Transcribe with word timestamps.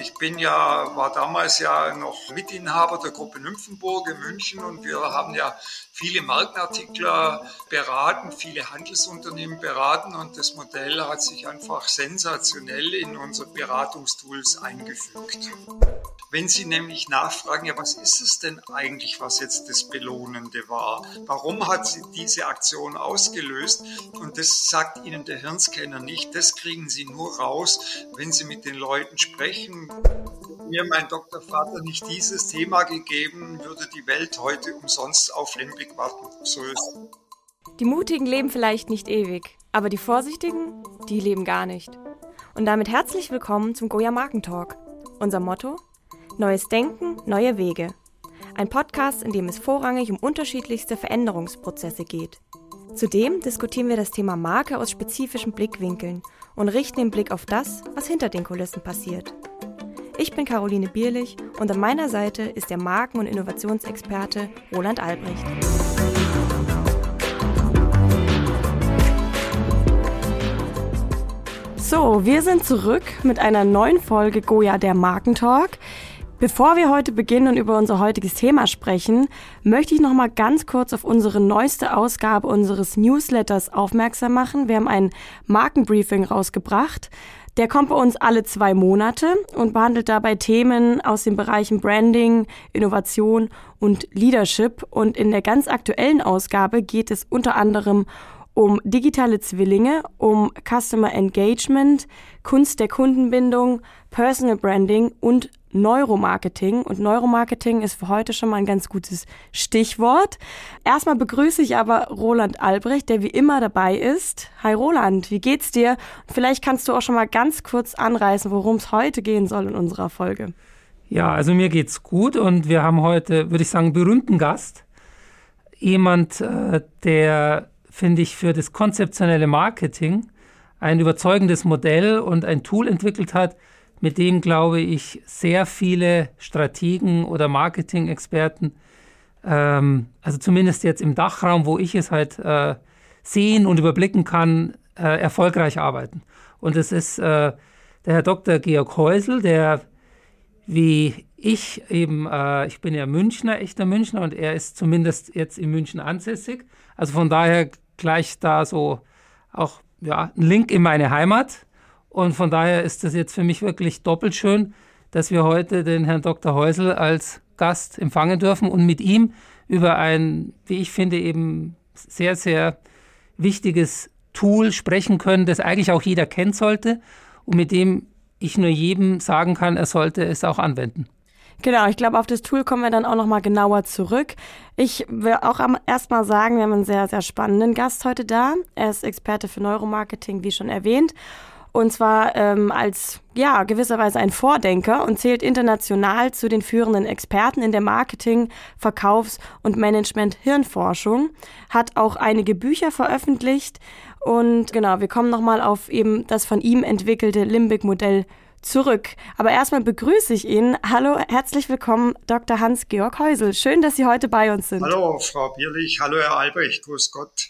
Ich 0.00 0.14
bin 0.14 0.38
ja, 0.38 0.96
war 0.96 1.12
damals 1.12 1.58
ja 1.58 1.94
noch 1.94 2.30
Mitinhaber 2.30 2.98
der 2.98 3.10
Gruppe 3.10 3.38
Nymphenburg 3.38 4.08
in 4.08 4.18
München 4.18 4.60
und 4.60 4.82
wir 4.82 4.98
haben 4.98 5.34
ja 5.34 5.54
viele 5.92 6.22
Markenartikler 6.22 7.46
beraten, 7.68 8.32
viele 8.32 8.70
Handelsunternehmen 8.70 9.60
beraten 9.60 10.14
und 10.14 10.38
das 10.38 10.54
Modell 10.54 11.02
hat 11.02 11.22
sich 11.22 11.46
einfach 11.46 11.86
sensationell 11.88 12.94
in 12.94 13.18
unsere 13.18 13.50
Beratungstools 13.50 14.62
eingefügt. 14.62 15.50
Wenn 16.32 16.48
Sie 16.48 16.64
nämlich 16.64 17.08
nachfragen, 17.08 17.66
ja, 17.66 17.76
was 17.76 17.94
ist 17.94 18.20
es 18.20 18.38
denn 18.38 18.60
eigentlich, 18.72 19.20
was 19.20 19.40
jetzt 19.40 19.68
das 19.68 19.88
Belohnende 19.88 20.68
war? 20.68 21.04
Warum 21.26 21.66
hat 21.66 21.88
sie 21.88 22.02
diese 22.14 22.46
Aktion 22.46 22.96
ausgelöst? 22.96 23.82
Und 24.12 24.38
das 24.38 24.68
sagt 24.68 25.04
Ihnen 25.04 25.24
der 25.24 25.40
Hirnscanner 25.40 25.98
nicht. 25.98 26.32
Das 26.36 26.54
kriegen 26.54 26.88
Sie 26.88 27.04
nur 27.04 27.36
raus, 27.40 27.80
wenn 28.14 28.30
Sie 28.30 28.44
mit 28.44 28.64
den 28.64 28.76
Leuten 28.76 29.18
sprechen. 29.18 29.89
Mir 30.68 30.84
mein 30.84 31.08
Doktorvater 31.08 31.80
nicht 31.82 32.08
dieses 32.08 32.46
Thema 32.46 32.84
gegeben, 32.84 33.58
würde 33.64 33.88
die 33.92 34.06
Welt 34.06 34.40
heute 34.40 34.74
umsonst 34.74 35.34
auf 35.34 35.56
Limbic 35.56 35.96
warten. 35.96 36.28
So 36.44 36.62
ist 36.62 36.96
Die 37.80 37.84
Mutigen 37.84 38.26
leben 38.26 38.50
vielleicht 38.50 38.88
nicht 38.88 39.08
ewig, 39.08 39.58
aber 39.72 39.88
die 39.88 39.96
Vorsichtigen, 39.96 40.84
die 41.08 41.18
leben 41.18 41.44
gar 41.44 41.66
nicht. 41.66 41.90
Und 42.54 42.66
damit 42.66 42.88
herzlich 42.88 43.30
willkommen 43.32 43.74
zum 43.74 43.88
Goya 43.88 44.12
Markentalk. 44.12 44.76
Unser 45.18 45.40
Motto? 45.40 45.76
Neues 46.38 46.68
Denken, 46.68 47.16
neue 47.26 47.56
Wege. 47.56 47.92
Ein 48.54 48.68
Podcast, 48.68 49.24
in 49.24 49.32
dem 49.32 49.48
es 49.48 49.58
vorrangig 49.58 50.10
um 50.12 50.18
unterschiedlichste 50.18 50.96
Veränderungsprozesse 50.96 52.04
geht. 52.04 52.40
Zudem 52.94 53.40
diskutieren 53.40 53.88
wir 53.88 53.96
das 53.96 54.10
Thema 54.12 54.36
Marke 54.36 54.78
aus 54.78 54.90
spezifischen 54.90 55.52
Blickwinkeln 55.52 56.22
und 56.54 56.68
richten 56.68 57.00
den 57.00 57.10
Blick 57.10 57.32
auf 57.32 57.44
das, 57.44 57.82
was 57.94 58.06
hinter 58.06 58.28
den 58.28 58.44
Kulissen 58.44 58.82
passiert. 58.82 59.34
Ich 60.22 60.32
bin 60.32 60.44
Caroline 60.44 60.86
Bierlich 60.86 61.38
und 61.60 61.70
an 61.70 61.80
meiner 61.80 62.10
Seite 62.10 62.42
ist 62.42 62.68
der 62.68 62.76
Marken- 62.76 63.20
und 63.20 63.26
Innovationsexperte 63.26 64.50
Roland 64.70 65.02
Albrecht. 65.02 65.46
So, 71.78 72.26
wir 72.26 72.42
sind 72.42 72.66
zurück 72.66 73.02
mit 73.22 73.38
einer 73.38 73.64
neuen 73.64 73.98
Folge 73.98 74.42
Goya 74.42 74.76
der 74.76 74.92
Markentalk. 74.92 75.78
Bevor 76.38 76.76
wir 76.76 76.90
heute 76.90 77.12
beginnen 77.12 77.48
und 77.48 77.56
über 77.56 77.76
unser 77.76 77.98
heutiges 77.98 78.32
Thema 78.32 78.66
sprechen, 78.66 79.28
möchte 79.62 79.94
ich 79.94 80.00
noch 80.00 80.14
mal 80.14 80.30
ganz 80.30 80.64
kurz 80.64 80.94
auf 80.94 81.04
unsere 81.04 81.38
neueste 81.38 81.96
Ausgabe 81.96 82.46
unseres 82.46 82.96
Newsletters 82.96 83.72
aufmerksam 83.72 84.32
machen. 84.32 84.68
Wir 84.68 84.76
haben 84.76 84.88
ein 84.88 85.10
Markenbriefing 85.46 86.24
rausgebracht. 86.24 87.10
Der 87.56 87.68
kommt 87.68 87.88
bei 87.88 87.96
uns 87.96 88.16
alle 88.16 88.44
zwei 88.44 88.74
Monate 88.74 89.26
und 89.54 89.72
behandelt 89.72 90.08
dabei 90.08 90.36
Themen 90.36 91.00
aus 91.00 91.24
den 91.24 91.36
Bereichen 91.36 91.80
Branding, 91.80 92.46
Innovation 92.72 93.48
und 93.78 94.06
Leadership. 94.12 94.84
Und 94.90 95.16
in 95.16 95.30
der 95.30 95.42
ganz 95.42 95.66
aktuellen 95.66 96.20
Ausgabe 96.20 96.82
geht 96.82 97.10
es 97.10 97.26
unter 97.28 97.56
anderem 97.56 98.06
um 98.54 98.80
digitale 98.84 99.40
Zwillinge, 99.40 100.02
um 100.18 100.50
Customer 100.68 101.12
Engagement, 101.12 102.06
Kunst 102.42 102.80
der 102.80 102.88
Kundenbindung, 102.88 103.80
Personal 104.10 104.56
Branding 104.56 105.12
und 105.20 105.50
Neuromarketing. 105.72 106.82
Und 106.82 106.98
Neuromarketing 106.98 107.82
ist 107.82 107.94
für 107.94 108.08
heute 108.08 108.32
schon 108.32 108.48
mal 108.48 108.56
ein 108.56 108.66
ganz 108.66 108.88
gutes 108.88 109.26
Stichwort. 109.52 110.38
Erstmal 110.84 111.16
begrüße 111.16 111.62
ich 111.62 111.76
aber 111.76 112.08
Roland 112.08 112.60
Albrecht, 112.60 113.08
der 113.08 113.22
wie 113.22 113.30
immer 113.30 113.60
dabei 113.60 113.96
ist. 113.96 114.50
Hi 114.62 114.72
Roland, 114.72 115.30
wie 115.30 115.40
geht's 115.40 115.70
dir? 115.70 115.96
Vielleicht 116.32 116.64
kannst 116.64 116.88
du 116.88 116.94
auch 116.94 117.02
schon 117.02 117.14
mal 117.14 117.28
ganz 117.28 117.62
kurz 117.62 117.94
anreißen, 117.94 118.50
worum 118.50 118.76
es 118.76 118.92
heute 118.92 119.22
gehen 119.22 119.46
soll 119.46 119.68
in 119.68 119.74
unserer 119.74 120.10
Folge. 120.10 120.52
Ja, 121.08 121.32
also 121.32 121.54
mir 121.54 121.68
geht's 121.68 122.02
gut 122.02 122.36
und 122.36 122.68
wir 122.68 122.82
haben 122.82 123.00
heute, 123.00 123.50
würde 123.50 123.62
ich 123.62 123.68
sagen, 123.68 123.92
berühmten 123.92 124.38
Gast. 124.38 124.84
Jemand, 125.76 126.40
äh, 126.40 126.82
der, 127.02 127.70
finde 127.90 128.22
ich, 128.22 128.36
für 128.36 128.52
das 128.52 128.72
konzeptionelle 128.72 129.46
Marketing 129.46 130.28
ein 130.78 131.00
überzeugendes 131.00 131.64
Modell 131.64 132.18
und 132.18 132.44
ein 132.44 132.62
Tool 132.62 132.88
entwickelt 132.88 133.34
hat, 133.34 133.56
mit 134.00 134.18
dem, 134.18 134.40
glaube 134.40 134.80
ich, 134.80 135.22
sehr 135.26 135.66
viele 135.66 136.30
Strategen 136.38 137.24
oder 137.24 137.48
Marketing-Experten, 137.48 138.72
ähm, 139.44 140.06
also 140.22 140.38
zumindest 140.38 140.84
jetzt 140.84 141.02
im 141.02 141.14
Dachraum, 141.14 141.66
wo 141.66 141.78
ich 141.78 141.94
es 141.94 142.10
halt 142.10 142.38
äh, 142.38 142.74
sehen 143.22 143.66
und 143.66 143.78
überblicken 143.78 144.24
kann, 144.24 144.74
äh, 144.98 145.20
erfolgreich 145.20 145.78
arbeiten. 145.78 146.22
Und 146.60 146.76
es 146.76 146.92
ist 146.92 147.18
äh, 147.18 147.52
der 148.06 148.14
Herr 148.14 148.22
Dr. 148.22 148.58
Georg 148.58 148.96
Häusel, 148.96 149.42
der 149.42 149.82
wie 150.66 151.26
ich 151.36 151.82
eben, 151.90 152.26
äh, 152.30 152.66
ich 152.66 152.80
bin 152.80 152.94
ja 152.94 153.06
Münchner, 153.06 153.60
echter 153.60 153.86
Münchner 153.86 154.20
und 154.20 154.34
er 154.34 154.54
ist 154.54 154.76
zumindest 154.76 155.34
jetzt 155.34 155.58
in 155.58 155.70
München 155.70 156.00
ansässig. 156.00 156.64
Also 156.96 157.14
von 157.14 157.28
daher 157.28 157.70
gleich 157.96 158.38
da 158.38 158.64
so 158.64 159.00
auch 159.52 159.80
ja, 160.00 160.30
ein 160.36 160.42
Link 160.42 160.70
in 160.70 160.82
meine 160.82 161.10
Heimat. 161.10 161.66
Und 162.10 162.34
von 162.34 162.50
daher 162.50 162.82
ist 162.82 163.04
es 163.04 163.14
jetzt 163.14 163.34
für 163.34 163.44
mich 163.44 163.62
wirklich 163.62 164.02
doppelt 164.02 164.34
schön, 164.34 164.74
dass 165.12 165.30
wir 165.30 165.44
heute 165.44 165.84
den 165.84 166.04
Herrn 166.04 166.22
Dr. 166.22 166.54
Häusel 166.54 166.92
als 166.92 167.40
Gast 167.56 167.98
empfangen 167.98 168.38
dürfen 168.38 168.68
und 168.68 168.84
mit 168.84 169.00
ihm 169.00 169.32
über 169.68 169.96
ein, 169.96 170.52
wie 170.66 170.80
ich 170.80 170.90
finde, 170.90 171.18
eben 171.18 171.76
sehr, 171.94 172.36
sehr 172.36 172.78
wichtiges 173.36 174.10
Tool 174.32 174.72
sprechen 174.72 175.18
können, 175.18 175.46
das 175.46 175.60
eigentlich 175.60 175.92
auch 175.92 176.02
jeder 176.02 176.26
kennen 176.26 176.52
sollte 176.52 177.00
und 177.44 177.56
mit 177.56 177.70
dem 177.70 178.06
ich 178.38 178.58
nur 178.58 178.68
jedem 178.68 179.20
sagen 179.20 179.54
kann, 179.54 179.76
er 179.76 179.86
sollte 179.86 180.24
es 180.24 180.44
auch 180.44 180.58
anwenden. 180.58 181.06
Genau, 181.62 181.86
ich 181.88 181.96
glaube, 181.96 182.18
auf 182.18 182.26
das 182.26 182.40
Tool 182.40 182.64
kommen 182.64 182.82
wir 182.82 182.90
dann 182.90 183.04
auch 183.04 183.16
nochmal 183.16 183.42
genauer 183.42 183.84
zurück. 183.84 184.34
Ich 184.76 185.04
will 185.08 185.34
auch 185.42 185.60
erstmal 185.86 186.24
sagen, 186.24 186.56
wir 186.56 186.62
haben 186.62 186.72
einen 186.72 186.84
sehr, 186.86 187.06
sehr 187.06 187.20
spannenden 187.20 187.74
Gast 187.74 188.06
heute 188.06 188.24
da. 188.24 188.54
Er 188.74 188.88
ist 188.88 189.04
Experte 189.04 189.46
für 189.46 189.62
Neuromarketing, 189.62 190.42
wie 190.42 190.52
schon 190.52 190.70
erwähnt. 190.70 191.12
Und 191.72 191.92
zwar 191.92 192.34
ähm, 192.36 192.72
als, 192.72 193.20
ja, 193.34 193.64
gewisserweise 193.64 194.18
ein 194.18 194.30
Vordenker 194.30 195.04
und 195.04 195.18
zählt 195.18 195.42
international 195.42 196.32
zu 196.32 196.48
den 196.48 196.62
führenden 196.62 197.06
Experten 197.06 197.62
in 197.62 197.72
der 197.72 197.80
Marketing-, 197.80 198.48
Verkaufs- 198.76 199.38
und 199.62 199.76
Management-Hirnforschung. 199.76 201.30
Hat 201.68 201.96
auch 201.96 202.16
einige 202.16 202.54
Bücher 202.54 202.90
veröffentlicht. 202.90 203.78
Und 204.20 204.72
genau, 204.72 205.00
wir 205.00 205.08
kommen 205.08 205.30
nochmal 205.30 205.60
auf 205.60 205.88
eben 205.88 206.26
das 206.26 206.44
von 206.44 206.60
ihm 206.60 206.82
entwickelte 206.82 207.44
Limbic-Modell 207.44 208.26
zurück. 208.62 209.10
Aber 209.36 209.50
erstmal 209.50 209.80
begrüße 209.80 210.34
ich 210.34 210.46
ihn. 210.46 210.76
Hallo, 210.88 211.18
herzlich 211.28 211.68
willkommen, 211.68 212.14
Dr. 212.26 212.60
Hans-Georg 212.60 213.18
Häusel. 213.18 213.54
Schön, 213.54 213.80
dass 213.80 213.96
Sie 213.96 214.06
heute 214.06 214.28
bei 214.28 214.52
uns 214.52 214.68
sind. 214.68 214.82
Hallo, 214.82 215.18
Frau 215.18 215.54
Bierlich. 215.54 215.98
Hallo, 216.00 216.18
Herr 216.18 216.36
Albrecht. 216.36 216.84
Grüß 216.84 217.10
Gott. 217.10 217.48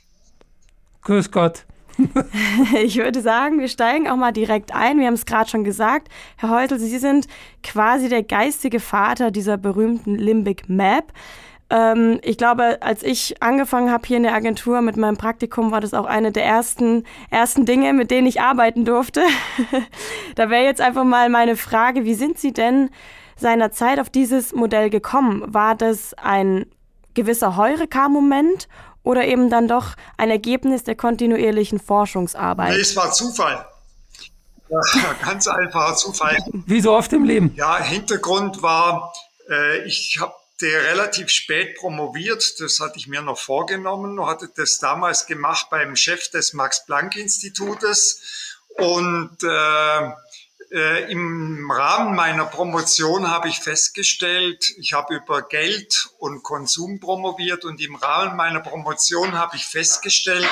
Grüß 1.03 1.31
Gott. 1.31 1.65
ich 2.83 2.97
würde 2.97 3.21
sagen, 3.21 3.59
wir 3.59 3.69
steigen 3.69 4.09
auch 4.09 4.17
mal 4.17 4.33
direkt 4.33 4.75
ein. 4.75 4.99
Wir 4.99 5.07
haben 5.07 5.15
es 5.15 5.27
gerade 5.27 5.51
schon 5.51 5.65
gesagt. 5.65 6.09
Herr 6.37 6.51
Häusel, 6.51 6.79
Sie 6.79 6.99
sind 6.99 7.27
quasi 7.63 8.09
der 8.09 8.23
geistige 8.23 8.81
Vater 8.81 9.31
dieser 9.31 9.57
berühmten 9.57 10.17
Limbic 10.17 10.69
Map. 10.69 11.13
Ähm, 11.71 12.19
ich 12.23 12.37
glaube, 12.37 12.83
als 12.83 13.03
ich 13.03 13.43
angefangen 13.43 13.91
habe 13.91 14.07
hier 14.07 14.17
in 14.17 14.25
der 14.25 14.35
Agentur 14.35 14.81
mit 14.83 14.97
meinem 14.97 15.17
Praktikum, 15.17 15.71
war 15.71 15.81
das 15.81 15.95
auch 15.95 16.07
eine 16.07 16.33
der 16.33 16.45
ersten, 16.45 17.05
ersten 17.31 17.65
Dinge, 17.65 17.93
mit 17.93 18.11
denen 18.11 18.27
ich 18.27 18.41
arbeiten 18.41 18.85
durfte. 18.85 19.23
da 20.35 20.51
wäre 20.51 20.65
jetzt 20.65 20.81
einfach 20.81 21.05
mal 21.05 21.29
meine 21.29 21.57
Frage, 21.57 22.05
wie 22.05 22.15
sind 22.15 22.39
Sie 22.39 22.53
denn 22.53 22.91
seinerzeit 23.37 24.01
auf 24.01 24.11
dieses 24.11 24.55
Modell 24.55 24.91
gekommen? 24.91 25.43
War 25.47 25.75
das 25.75 26.15
ein 26.15 26.67
gewisser 27.15 27.57
Heureka-Moment 27.57 28.69
oder 29.03 29.25
eben 29.25 29.51
dann 29.51 29.69
doch 29.69 29.95
ein 30.17 30.31
Ergebnis 30.31 30.85
der 30.85 30.95
kontinuierlichen 30.95 31.79
Forschungsarbeit? 31.79 32.75
Nee, 32.75 32.81
es 32.81 32.97
war 32.97 33.13
Zufall. 33.13 33.67
Ja, 34.69 34.81
ganz 35.25 35.49
einfacher 35.49 35.97
Zufall. 35.97 36.37
Wie 36.67 36.81
so 36.81 36.93
oft 36.93 37.13
im 37.13 37.25
Leben. 37.25 37.53
Ja, 37.57 37.83
Hintergrund 37.83 38.63
war, 38.63 39.13
äh, 39.49 39.85
ich 39.85 40.19
habe 40.21 40.35
relativ 40.63 41.31
spät 41.31 41.79
promoviert, 41.79 42.61
das 42.61 42.81
hatte 42.81 42.99
ich 42.99 43.09
mir 43.09 43.23
noch 43.23 43.39
vorgenommen, 43.39 44.25
hatte 44.27 44.51
das 44.55 44.79
damals 44.79 45.25
gemacht 45.25 45.69
beim 45.71 45.97
Chef 45.97 46.31
des 46.31 46.53
Max-Planck-Institutes 46.53 48.59
und 48.77 49.39
äh, 49.43 50.11
äh, 50.73 51.11
Im 51.11 51.69
Rahmen 51.71 52.15
meiner 52.15 52.45
Promotion 52.45 53.29
habe 53.29 53.49
ich 53.49 53.59
festgestellt, 53.59 54.73
ich 54.79 54.93
habe 54.93 55.17
über 55.17 55.43
Geld 55.43 56.11
und 56.19 56.45
Konsum 56.45 57.01
promoviert 57.01 57.65
und 57.65 57.81
im 57.81 57.97
Rahmen 57.97 58.37
meiner 58.37 58.61
Promotion 58.61 59.33
habe 59.33 59.57
ich 59.57 59.65
festgestellt, 59.65 60.49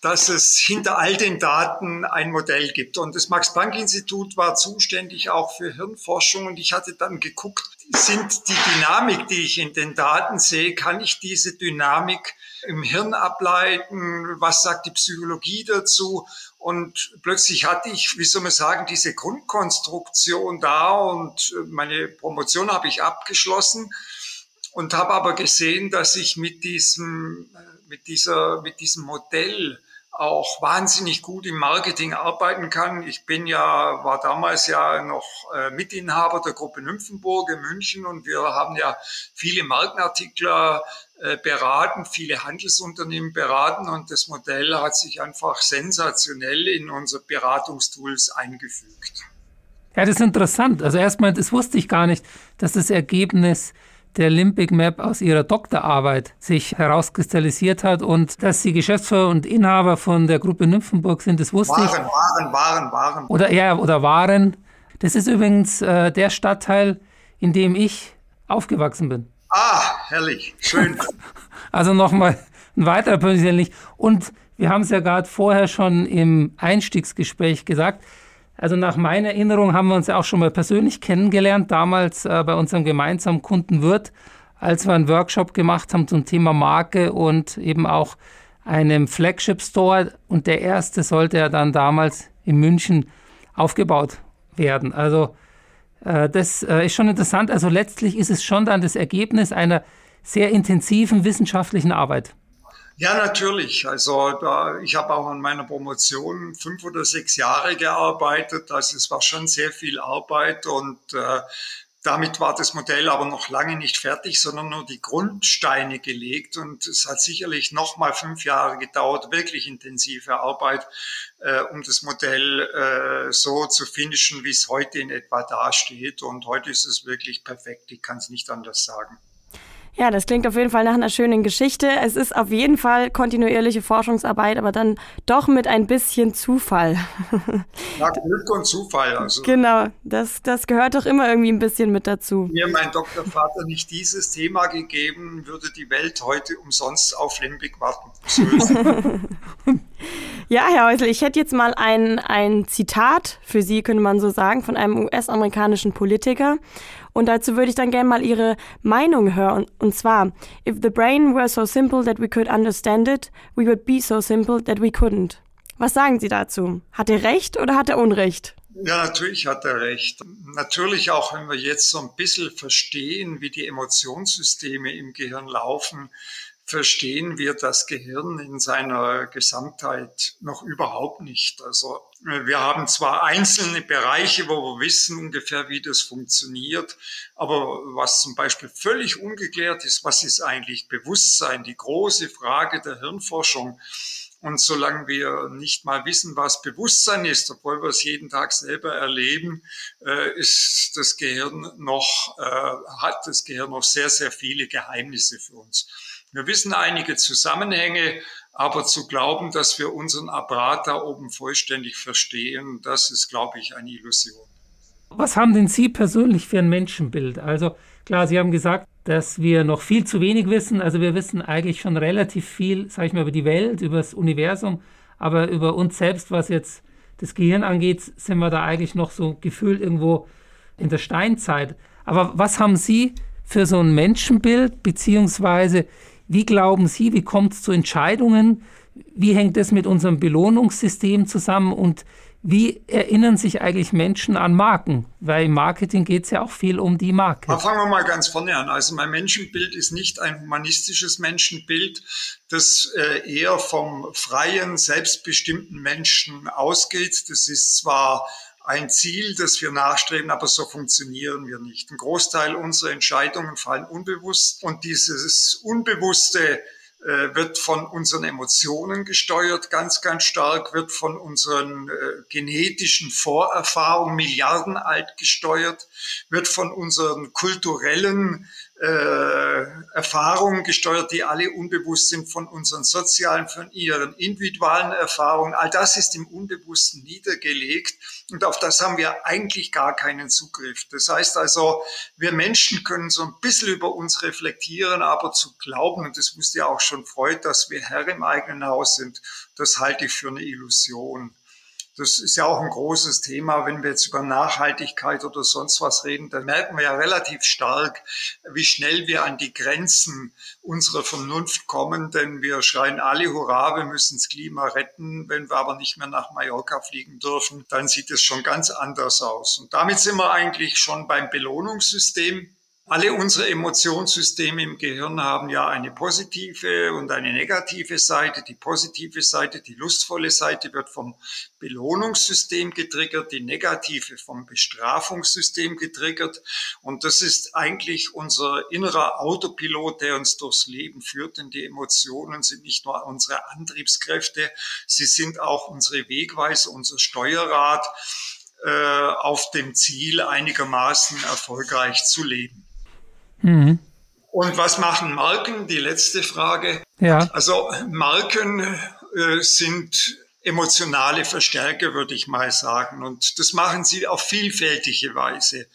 dass 0.00 0.28
es 0.28 0.58
hinter 0.58 0.98
all 0.98 1.16
den 1.16 1.38
Daten 1.38 2.04
ein 2.04 2.30
Modell 2.30 2.72
gibt. 2.72 2.98
Und 2.98 3.14
das 3.14 3.30
Max-Planck-Institut 3.30 4.36
war 4.36 4.54
zuständig 4.54 5.30
auch 5.30 5.56
für 5.56 5.72
Hirnforschung 5.72 6.46
und 6.46 6.58
ich 6.58 6.72
hatte 6.72 6.94
dann 6.94 7.20
geguckt, 7.20 7.64
sind 7.90 8.48
die 8.48 8.56
Dynamik, 8.74 9.28
die 9.28 9.42
ich 9.42 9.58
in 9.58 9.72
den 9.72 9.94
Daten 9.94 10.38
sehe, 10.38 10.74
kann 10.74 11.00
ich 11.00 11.20
diese 11.20 11.56
Dynamik 11.56 12.34
im 12.66 12.82
Hirn 12.82 13.14
ableiten? 13.14 14.40
Was 14.40 14.62
sagt 14.62 14.86
die 14.86 14.90
Psychologie 14.90 15.64
dazu? 15.64 16.26
Und 16.64 17.18
plötzlich 17.20 17.66
hatte 17.66 17.90
ich, 17.90 18.16
wie 18.16 18.24
soll 18.24 18.40
man 18.40 18.50
sagen, 18.50 18.86
diese 18.86 19.14
Grundkonstruktion 19.14 20.60
da 20.60 20.92
und 20.92 21.54
meine 21.66 22.08
Promotion 22.08 22.70
habe 22.70 22.88
ich 22.88 23.02
abgeschlossen 23.02 23.92
und 24.72 24.94
habe 24.94 25.12
aber 25.12 25.34
gesehen, 25.34 25.90
dass 25.90 26.16
ich 26.16 26.38
mit 26.38 26.64
diesem, 26.64 27.50
mit 27.86 28.06
dieser, 28.06 28.62
mit 28.62 28.80
diesem 28.80 29.04
Modell 29.04 29.78
auch 30.10 30.62
wahnsinnig 30.62 31.20
gut 31.20 31.44
im 31.44 31.58
Marketing 31.58 32.14
arbeiten 32.14 32.70
kann. 32.70 33.06
Ich 33.06 33.26
bin 33.26 33.46
ja, 33.46 34.02
war 34.02 34.20
damals 34.20 34.66
ja 34.66 35.02
noch 35.02 35.26
äh, 35.54 35.70
Mitinhaber 35.70 36.40
der 36.40 36.54
Gruppe 36.54 36.80
Nymphenburg 36.80 37.50
in 37.50 37.60
München 37.60 38.06
und 38.06 38.24
wir 38.24 38.40
haben 38.40 38.76
ja 38.76 38.96
viele 39.34 39.64
Markenartikler 39.64 40.82
äh, 41.13 41.13
beraten, 41.42 42.04
viele 42.04 42.44
Handelsunternehmen 42.44 43.32
beraten 43.32 43.88
und 43.88 44.10
das 44.10 44.28
Modell 44.28 44.74
hat 44.76 44.94
sich 44.94 45.22
einfach 45.22 45.56
sensationell 45.56 46.68
in 46.68 46.90
unsere 46.90 47.22
Beratungstools 47.22 48.30
eingefügt. 48.30 49.24
Ja, 49.96 50.04
das 50.04 50.16
ist 50.16 50.20
interessant. 50.20 50.82
Also 50.82 50.98
erstmal, 50.98 51.32
das 51.32 51.52
wusste 51.52 51.78
ich 51.78 51.88
gar 51.88 52.06
nicht, 52.06 52.24
dass 52.58 52.72
das 52.72 52.90
Ergebnis 52.90 53.72
der 54.16 54.30
Limbic 54.30 54.70
Map 54.70 55.00
aus 55.00 55.20
ihrer 55.20 55.44
Doktorarbeit 55.44 56.34
sich 56.38 56.78
herauskristallisiert 56.78 57.84
hat 57.84 58.02
und 58.02 58.42
dass 58.42 58.62
sie 58.62 58.72
Geschäftsführer 58.72 59.28
und 59.28 59.46
Inhaber 59.46 59.96
von 59.96 60.26
der 60.26 60.38
Gruppe 60.38 60.66
Nymphenburg 60.66 61.22
sind, 61.22 61.40
das 61.40 61.52
wusste 61.52 61.74
waren, 61.74 61.84
ich. 61.84 61.92
Waren, 61.92 62.52
waren, 62.52 62.92
waren. 62.92 63.26
Oder 63.26 63.52
ja, 63.52 63.76
oder 63.76 64.02
waren. 64.02 64.56
Das 65.00 65.14
ist 65.14 65.26
übrigens 65.26 65.82
äh, 65.82 66.12
der 66.12 66.30
Stadtteil, 66.30 67.00
in 67.38 67.52
dem 67.52 67.74
ich 67.74 68.14
aufgewachsen 68.46 69.08
bin. 69.08 69.33
Ah, 69.56 69.94
herrlich, 70.08 70.52
schön. 70.58 70.98
also 71.70 71.94
nochmal 71.94 72.36
ein 72.76 72.86
weiterer 72.86 73.18
persönlich. 73.18 73.70
Und 73.96 74.32
wir 74.56 74.68
haben 74.68 74.80
es 74.80 74.90
ja 74.90 74.98
gerade 74.98 75.28
vorher 75.28 75.68
schon 75.68 76.06
im 76.06 76.54
Einstiegsgespräch 76.56 77.64
gesagt, 77.64 78.04
also 78.56 78.74
nach 78.74 78.96
meiner 78.96 79.28
Erinnerung 79.28 79.72
haben 79.72 79.86
wir 79.86 79.94
uns 79.94 80.08
ja 80.08 80.16
auch 80.16 80.24
schon 80.24 80.40
mal 80.40 80.50
persönlich 80.50 81.00
kennengelernt, 81.00 81.70
damals 81.70 82.24
äh, 82.24 82.42
bei 82.44 82.54
unserem 82.54 82.82
gemeinsamen 82.82 83.42
Kunden 83.42 83.80
Wirt, 83.80 84.12
als 84.58 84.88
wir 84.88 84.94
einen 84.94 85.06
Workshop 85.06 85.54
gemacht 85.54 85.94
haben 85.94 86.08
zum 86.08 86.24
Thema 86.24 86.52
Marke 86.52 87.12
und 87.12 87.56
eben 87.56 87.86
auch 87.86 88.16
einem 88.64 89.06
Flagship 89.06 89.62
Store. 89.62 90.14
Und 90.26 90.48
der 90.48 90.62
erste 90.62 91.04
sollte 91.04 91.38
ja 91.38 91.48
dann 91.48 91.70
damals 91.70 92.28
in 92.44 92.56
München 92.56 93.08
aufgebaut 93.54 94.18
werden. 94.56 94.92
Also 94.92 95.36
das 96.04 96.62
äh, 96.62 96.86
ist 96.86 96.94
schon 96.94 97.08
interessant. 97.08 97.50
Also 97.50 97.68
letztlich 97.68 98.16
ist 98.16 98.30
es 98.30 98.44
schon 98.44 98.64
dann 98.64 98.80
das 98.80 98.96
Ergebnis 98.96 99.52
einer 99.52 99.84
sehr 100.22 100.50
intensiven 100.50 101.24
wissenschaftlichen 101.24 101.92
Arbeit. 101.92 102.34
Ja, 102.96 103.14
natürlich. 103.14 103.88
Also 103.88 104.32
da, 104.40 104.78
ich 104.80 104.94
habe 104.94 105.14
auch 105.14 105.26
an 105.26 105.40
meiner 105.40 105.64
Promotion 105.64 106.54
fünf 106.54 106.84
oder 106.84 107.04
sechs 107.04 107.34
Jahre 107.36 107.76
gearbeitet. 107.76 108.70
Also 108.70 108.96
es 108.96 109.10
war 109.10 109.20
schon 109.20 109.48
sehr 109.48 109.72
viel 109.72 109.98
Arbeit 109.98 110.66
und 110.66 110.98
äh, 111.12 111.40
damit 112.04 112.38
war 112.38 112.54
das 112.54 112.74
Modell 112.74 113.08
aber 113.08 113.24
noch 113.24 113.48
lange 113.48 113.76
nicht 113.76 113.96
fertig, 113.96 114.40
sondern 114.40 114.68
nur 114.68 114.84
die 114.84 115.00
Grundsteine 115.00 115.98
gelegt. 115.98 116.58
Und 116.58 116.86
es 116.86 117.06
hat 117.06 117.18
sicherlich 117.20 117.72
noch 117.72 117.96
mal 117.96 118.12
fünf 118.12 118.44
Jahre 118.44 118.76
gedauert, 118.76 119.32
wirklich 119.32 119.66
intensive 119.66 120.38
Arbeit, 120.38 120.86
äh, 121.40 121.62
um 121.62 121.82
das 121.82 122.02
Modell 122.02 122.60
äh, 122.60 123.32
so 123.32 123.66
zu 123.66 123.86
finishen, 123.86 124.44
wie 124.44 124.50
es 124.50 124.68
heute 124.68 124.98
in 124.98 125.10
etwa 125.10 125.44
dasteht. 125.44 126.22
Und 126.22 126.44
heute 126.44 126.70
ist 126.70 126.84
es 126.84 127.06
wirklich 127.06 127.42
perfekt. 127.42 127.90
Ich 127.90 128.02
kann 128.02 128.18
es 128.18 128.28
nicht 128.28 128.50
anders 128.50 128.84
sagen. 128.84 129.18
Ja, 129.96 130.10
das 130.10 130.26
klingt 130.26 130.46
auf 130.46 130.56
jeden 130.56 130.70
Fall 130.70 130.82
nach 130.84 130.94
einer 130.94 131.08
schönen 131.08 131.44
Geschichte. 131.44 131.88
Es 132.02 132.16
ist 132.16 132.34
auf 132.34 132.50
jeden 132.50 132.78
Fall 132.78 133.10
kontinuierliche 133.10 133.80
Forschungsarbeit, 133.80 134.58
aber 134.58 134.72
dann 134.72 134.98
doch 135.26 135.46
mit 135.46 135.68
ein 135.68 135.86
bisschen 135.86 136.34
Zufall. 136.34 136.96
Ja, 137.98 138.10
Glück 138.10 138.50
und 138.50 138.66
Zufall. 138.66 139.16
Also. 139.16 139.42
Genau, 139.42 139.86
das, 140.02 140.42
das 140.42 140.66
gehört 140.66 140.94
doch 140.94 141.06
immer 141.06 141.28
irgendwie 141.28 141.50
ein 141.52 141.60
bisschen 141.60 141.92
mit 141.92 142.08
dazu. 142.08 142.48
Mir 142.52 142.66
mein 142.66 142.90
Doktorvater 142.90 143.64
nicht 143.66 143.90
dieses 143.90 144.30
Thema 144.30 144.66
gegeben, 144.66 145.46
würde 145.46 145.68
die 145.76 145.88
Welt 145.90 146.20
heute 146.24 146.56
umsonst 146.58 147.16
auf 147.16 147.40
Limbic 147.40 147.80
warten. 147.80 148.10
So 149.64 149.72
ja, 150.48 150.66
Herr 150.70 150.86
Häusl, 150.86 151.04
ich 151.04 151.22
hätte 151.22 151.38
jetzt 151.38 151.52
mal 151.52 151.74
ein, 151.74 152.18
ein 152.18 152.66
Zitat 152.66 153.38
für 153.42 153.62
Sie, 153.62 153.82
könnte 153.82 154.02
man 154.02 154.20
so 154.20 154.30
sagen, 154.30 154.62
von 154.62 154.76
einem 154.76 155.04
US-amerikanischen 155.04 155.92
Politiker. 155.92 156.58
Und 157.12 157.26
dazu 157.26 157.56
würde 157.56 157.70
ich 157.70 157.74
dann 157.74 157.90
gerne 157.90 158.08
mal 158.08 158.22
Ihre 158.22 158.56
Meinung 158.82 159.34
hören. 159.34 159.66
Und 159.78 159.94
zwar, 159.94 160.32
if 160.68 160.76
the 160.82 160.90
brain 160.90 161.34
were 161.34 161.48
so 161.48 161.64
simple 161.64 162.04
that 162.04 162.20
we 162.20 162.28
could 162.28 162.48
understand 162.48 163.08
it, 163.08 163.30
we 163.54 163.66
would 163.66 163.84
be 163.84 164.00
so 164.00 164.20
simple 164.20 164.62
that 164.62 164.80
we 164.80 164.88
couldn't. 164.88 165.38
Was 165.78 165.94
sagen 165.94 166.20
Sie 166.20 166.28
dazu? 166.28 166.82
Hat 166.92 167.10
er 167.10 167.22
recht 167.22 167.58
oder 167.58 167.76
hat 167.76 167.88
er 167.88 167.98
Unrecht? 167.98 168.54
Ja, 168.74 169.04
natürlich 169.04 169.46
hat 169.46 169.64
er 169.64 169.80
recht. 169.80 170.20
Natürlich 170.54 171.12
auch, 171.12 171.32
wenn 171.32 171.48
wir 171.48 171.56
jetzt 171.56 171.90
so 171.90 172.00
ein 172.00 172.10
bisschen 172.16 172.50
verstehen, 172.50 173.40
wie 173.40 173.50
die 173.50 173.66
Emotionssysteme 173.66 174.92
im 174.92 175.12
Gehirn 175.12 175.46
laufen, 175.46 176.10
verstehen 176.66 177.36
wir 177.36 177.54
das 177.54 177.86
Gehirn 177.86 178.38
in 178.38 178.58
seiner 178.58 179.26
Gesamtheit 179.26 180.34
noch 180.40 180.62
überhaupt 180.62 181.20
nicht. 181.20 181.62
Also 181.62 182.00
wir 182.22 182.58
haben 182.58 182.88
zwar 182.88 183.22
einzelne 183.22 183.82
Bereiche, 183.82 184.48
wo 184.48 184.62
wir 184.62 184.84
wissen 184.86 185.18
ungefähr, 185.18 185.68
wie 185.68 185.82
das 185.82 186.00
funktioniert, 186.00 186.96
aber 187.34 187.56
was 187.94 188.22
zum 188.22 188.34
Beispiel 188.34 188.70
völlig 188.70 189.20
ungeklärt 189.20 189.84
ist, 189.84 190.04
was 190.04 190.22
ist 190.22 190.40
eigentlich 190.40 190.88
Bewusstsein, 190.88 191.64
die 191.64 191.76
große 191.76 192.30
Frage 192.30 192.80
der 192.80 192.98
Hirnforschung. 192.98 193.78
Und 194.40 194.60
solange 194.60 195.06
wir 195.06 195.48
nicht 195.50 195.86
mal 195.86 196.04
wissen, 196.04 196.36
was 196.36 196.60
Bewusstsein 196.60 197.24
ist, 197.24 197.50
obwohl 197.50 197.82
wir 197.82 197.88
es 197.88 198.04
jeden 198.04 198.28
Tag 198.28 198.52
selber 198.52 198.94
erleben, 198.94 199.62
äh, 200.04 200.38
ist 200.38 200.92
das 200.96 201.16
Gehirn 201.16 201.72
noch, 201.78 202.36
äh, 202.38 203.00
hat 203.00 203.26
das 203.26 203.44
Gehirn 203.44 203.70
noch 203.70 203.82
sehr, 203.82 204.10
sehr 204.10 204.30
viele 204.30 204.66
Geheimnisse 204.68 205.38
für 205.38 205.54
uns. 205.54 205.88
Wir 206.34 206.48
wissen 206.48 206.72
einige 206.72 207.14
Zusammenhänge, 207.14 208.20
aber 208.52 208.84
zu 208.84 209.06
glauben, 209.06 209.52
dass 209.52 209.78
wir 209.78 209.94
unseren 209.94 210.28
Apparat 210.28 210.88
da 210.88 211.00
oben 211.00 211.30
vollständig 211.30 211.96
verstehen, 211.96 212.80
das 212.82 213.12
ist, 213.12 213.28
glaube 213.28 213.60
ich, 213.60 213.76
eine 213.76 213.88
Illusion. 213.88 214.44
Was 215.10 215.36
haben 215.36 215.54
denn 215.54 215.68
Sie 215.68 215.88
persönlich 215.88 216.48
für 216.48 216.58
ein 216.58 216.68
Menschenbild? 216.68 217.38
Also 217.38 217.76
klar, 218.04 218.26
Sie 218.26 218.36
haben 218.36 218.50
gesagt, 218.50 218.88
dass 219.04 219.40
wir 219.40 219.62
noch 219.62 219.80
viel 219.80 220.04
zu 220.08 220.20
wenig 220.20 220.50
wissen. 220.50 220.82
Also 220.82 221.00
wir 221.00 221.14
wissen 221.14 221.40
eigentlich 221.40 221.80
schon 221.80 221.96
relativ 221.96 222.48
viel, 222.48 222.90
sage 222.90 223.06
ich 223.06 223.12
mal, 223.12 223.22
über 223.22 223.30
die 223.30 223.44
Welt, 223.44 223.80
über 223.80 223.98
das 223.98 224.12
Universum, 224.12 224.82
aber 225.18 225.48
über 225.48 225.76
uns 225.76 225.98
selbst, 225.98 226.32
was 226.32 226.48
jetzt 226.48 226.82
das 227.18 227.36
Gehirn 227.36 227.62
angeht, 227.62 228.02
sind 228.16 228.38
wir 228.38 228.50
da 228.50 228.64
eigentlich 228.64 228.96
noch 228.96 229.12
so 229.12 229.36
gefühlt 229.40 229.80
irgendwo 229.80 230.26
in 230.78 230.88
der 230.88 230.98
Steinzeit. 230.98 231.76
Aber 232.04 232.32
was 232.34 232.58
haben 232.58 232.74
Sie 232.74 233.14
für 233.44 233.66
so 233.66 233.78
ein 233.78 233.94
Menschenbild, 233.94 234.82
beziehungsweise 234.82 235.86
wie 236.28 236.46
glauben 236.46 236.86
Sie, 236.88 237.12
wie 237.12 237.22
kommt 237.22 237.52
es 237.52 237.62
zu 237.62 237.72
Entscheidungen? 237.72 238.62
Wie 239.14 239.34
hängt 239.34 239.56
das 239.56 239.72
mit 239.72 239.86
unserem 239.86 240.20
Belohnungssystem 240.20 241.26
zusammen? 241.26 241.72
Und 241.72 242.04
wie 242.46 242.82
erinnern 242.88 243.38
sich 243.38 243.62
eigentlich 243.62 243.94
Menschen 243.94 244.36
an 244.36 244.54
Marken? 244.54 245.06
Weil 245.20 245.46
im 245.46 245.52
Marketing 245.52 246.04
geht 246.04 246.24
es 246.24 246.30
ja 246.30 246.42
auch 246.42 246.50
viel 246.50 246.78
um 246.78 246.98
die 246.98 247.12
Marke. 247.12 247.50
Aber 247.50 247.60
fangen 247.60 247.78
wir 247.78 247.86
mal 247.86 248.04
ganz 248.04 248.28
vorne 248.28 248.54
an. 248.54 248.68
Also 248.68 248.94
mein 248.94 249.10
Menschenbild 249.10 249.74
ist 249.74 249.92
nicht 249.92 250.20
ein 250.20 250.42
humanistisches 250.42 251.18
Menschenbild, 251.18 252.02
das 252.50 252.92
äh, 252.96 253.32
eher 253.34 253.58
vom 253.58 254.08
freien, 254.12 254.76
selbstbestimmten 254.76 255.80
Menschen 255.80 256.46
ausgeht. 256.48 257.24
Das 257.28 257.48
ist 257.48 257.78
zwar 257.78 258.28
ein 258.64 258.88
Ziel, 258.88 259.34
das 259.36 259.60
wir 259.60 259.70
nachstreben, 259.70 260.30
aber 260.30 260.46
so 260.46 260.64
funktionieren 260.64 261.46
wir 261.46 261.58
nicht. 261.58 261.90
Ein 261.90 261.98
Großteil 261.98 262.56
unserer 262.56 262.92
Entscheidungen 262.92 263.56
fallen 263.56 263.84
unbewusst 263.84 264.62
und 264.64 264.84
dieses 264.84 265.60
Unbewusste 265.62 266.62
äh, 267.04 267.34
wird 267.34 267.58
von 267.58 267.84
unseren 267.84 268.24
Emotionen 268.24 269.04
gesteuert, 269.04 269.68
ganz, 269.68 270.00
ganz 270.00 270.24
stark, 270.24 270.72
wird 270.72 270.90
von 270.90 271.18
unseren 271.18 271.90
äh, 271.90 272.22
genetischen 272.30 273.10
Vorerfahrungen 273.10 274.16
milliardenalt 274.16 275.14
gesteuert, 275.18 275.86
wird 276.30 276.48
von 276.48 276.72
unseren 276.72 277.34
kulturellen 277.34 278.48
äh, 278.84 279.94
Erfahrungen 279.94 280.62
gesteuert, 280.62 281.10
die 281.10 281.24
alle 281.24 281.50
unbewusst 281.50 282.10
sind 282.10 282.30
von 282.30 282.46
unseren 282.46 282.84
sozialen, 282.84 283.48
von 283.48 283.70
ihren 283.70 284.12
individuellen 284.14 284.92
Erfahrungen. 284.92 285.54
All 285.54 285.70
das 285.70 285.96
ist 285.96 286.14
im 286.14 286.26
Unbewussten 286.26 287.02
niedergelegt 287.02 287.94
und 288.30 288.44
auf 288.44 288.58
das 288.58 288.80
haben 288.80 288.98
wir 288.98 289.24
eigentlich 289.24 289.72
gar 289.72 289.96
keinen 289.96 290.28
Zugriff. 290.28 290.84
Das 290.90 291.08
heißt 291.08 291.38
also, 291.38 291.82
wir 292.16 292.32
Menschen 292.32 292.84
können 292.84 293.08
so 293.08 293.22
ein 293.22 293.34
bisschen 293.40 293.68
über 293.68 293.94
uns 293.94 294.22
reflektieren, 294.22 295.00
aber 295.00 295.32
zu 295.32 295.56
glauben, 295.56 296.04
und 296.04 296.18
das 296.18 296.36
wusste 296.36 296.58
ja 296.58 296.66
auch 296.66 296.80
schon 296.80 297.06
Freud, 297.06 297.40
dass 297.42 297.70
wir 297.70 297.80
Herr 297.80 298.06
im 298.08 298.22
eigenen 298.22 298.66
Haus 298.66 298.96
sind, 298.96 299.22
das 299.56 299.78
halte 299.78 300.04
ich 300.04 300.12
für 300.12 300.28
eine 300.28 300.42
Illusion. 300.42 301.34
Das 301.96 302.18
ist 302.18 302.34
ja 302.34 302.44
auch 302.44 302.60
ein 302.60 302.70
großes 302.70 303.20
Thema, 303.20 303.66
wenn 303.66 303.84
wir 303.84 303.90
jetzt 303.90 304.08
über 304.08 304.20
Nachhaltigkeit 304.20 305.24
oder 305.24 305.44
sonst 305.44 305.80
was 305.80 306.04
reden, 306.04 306.28
dann 306.28 306.44
merken 306.44 306.76
wir 306.76 306.82
ja 306.82 306.96
relativ 306.96 307.44
stark, 307.44 308.02
wie 308.52 308.64
schnell 308.64 309.06
wir 309.06 309.24
an 309.24 309.38
die 309.38 309.54
Grenzen 309.54 310.32
unserer 310.60 311.04
Vernunft 311.04 311.68
kommen, 311.68 312.10
denn 312.10 312.42
wir 312.42 312.62
schreien 312.62 312.98
alle 312.98 313.32
Hurra, 313.32 313.76
wir 313.76 313.84
müssen 313.84 314.18
das 314.18 314.28
Klima 314.28 314.66
retten. 314.66 315.28
Wenn 315.28 315.48
wir 315.48 315.56
aber 315.56 315.76
nicht 315.76 315.96
mehr 315.96 316.08
nach 316.08 316.32
Mallorca 316.32 316.80
fliegen 316.80 317.20
dürfen, 317.20 317.64
dann 317.68 317.86
sieht 317.86 318.10
es 318.10 318.22
schon 318.22 318.42
ganz 318.42 318.70
anders 318.70 319.22
aus. 319.22 319.58
Und 319.58 319.72
damit 319.72 320.00
sind 320.00 320.16
wir 320.16 320.32
eigentlich 320.32 320.78
schon 320.78 321.06
beim 321.06 321.30
Belohnungssystem. 321.30 322.56
Alle 322.86 323.14
unsere 323.14 323.48
Emotionssysteme 323.48 324.62
im 324.62 324.76
Gehirn 324.76 325.18
haben 325.18 325.48
ja 325.48 325.66
eine 325.66 325.90
positive 325.90 326.92
und 326.92 327.10
eine 327.10 327.32
negative 327.32 327.98
Seite. 327.98 328.44
Die 328.46 328.54
positive 328.54 329.22
Seite, 329.22 329.62
die 329.62 329.72
lustvolle 329.72 330.30
Seite 330.30 330.70
wird 330.74 330.90
vom 330.90 331.14
Belohnungssystem 331.60 332.72
getriggert, 332.72 333.32
die 333.32 333.40
negative 333.40 334.18
vom 334.18 334.44
Bestrafungssystem 334.44 335.78
getriggert. 335.78 336.42
Und 336.82 337.04
das 337.04 337.22
ist 337.22 337.56
eigentlich 337.56 338.12
unser 338.12 338.70
innerer 338.70 339.18
Autopilot, 339.18 340.02
der 340.02 340.16
uns 340.16 340.36
durchs 340.36 340.66
Leben 340.66 341.00
führt. 341.00 341.38
Denn 341.38 341.48
die 341.48 341.64
Emotionen 341.64 342.42
sind 342.42 342.64
nicht 342.64 342.84
nur 342.84 343.06
unsere 343.06 343.48
Antriebskräfte, 343.52 344.52
sie 344.86 345.06
sind 345.06 345.40
auch 345.40 345.68
unsere 345.68 346.06
Wegweise, 346.10 346.68
unser 346.68 346.98
Steuerrad 346.98 347.86
äh, 348.62 348.70
auf 348.70 349.50
dem 349.52 349.74
Ziel 349.74 350.20
einigermaßen 350.20 351.16
erfolgreich 351.24 352.04
zu 352.04 352.22
leben. 352.22 352.63
Mhm. 353.44 353.78
Und 354.32 354.56
was 354.56 354.78
machen 354.78 355.12
Marken? 355.12 355.66
Die 355.66 355.78
letzte 355.78 356.22
Frage. 356.22 356.82
Ja. 356.98 357.28
Also 357.32 357.70
Marken 357.90 358.60
äh, 358.60 359.42
sind 359.42 360.18
emotionale 360.42 361.24
Verstärker, 361.24 361.94
würde 361.94 362.14
ich 362.14 362.26
mal 362.26 362.50
sagen. 362.50 363.04
Und 363.04 363.38
das 363.38 363.52
machen 363.52 363.84
sie 363.84 364.06
auf 364.06 364.22
vielfältige 364.22 365.14
Weise. 365.14 365.66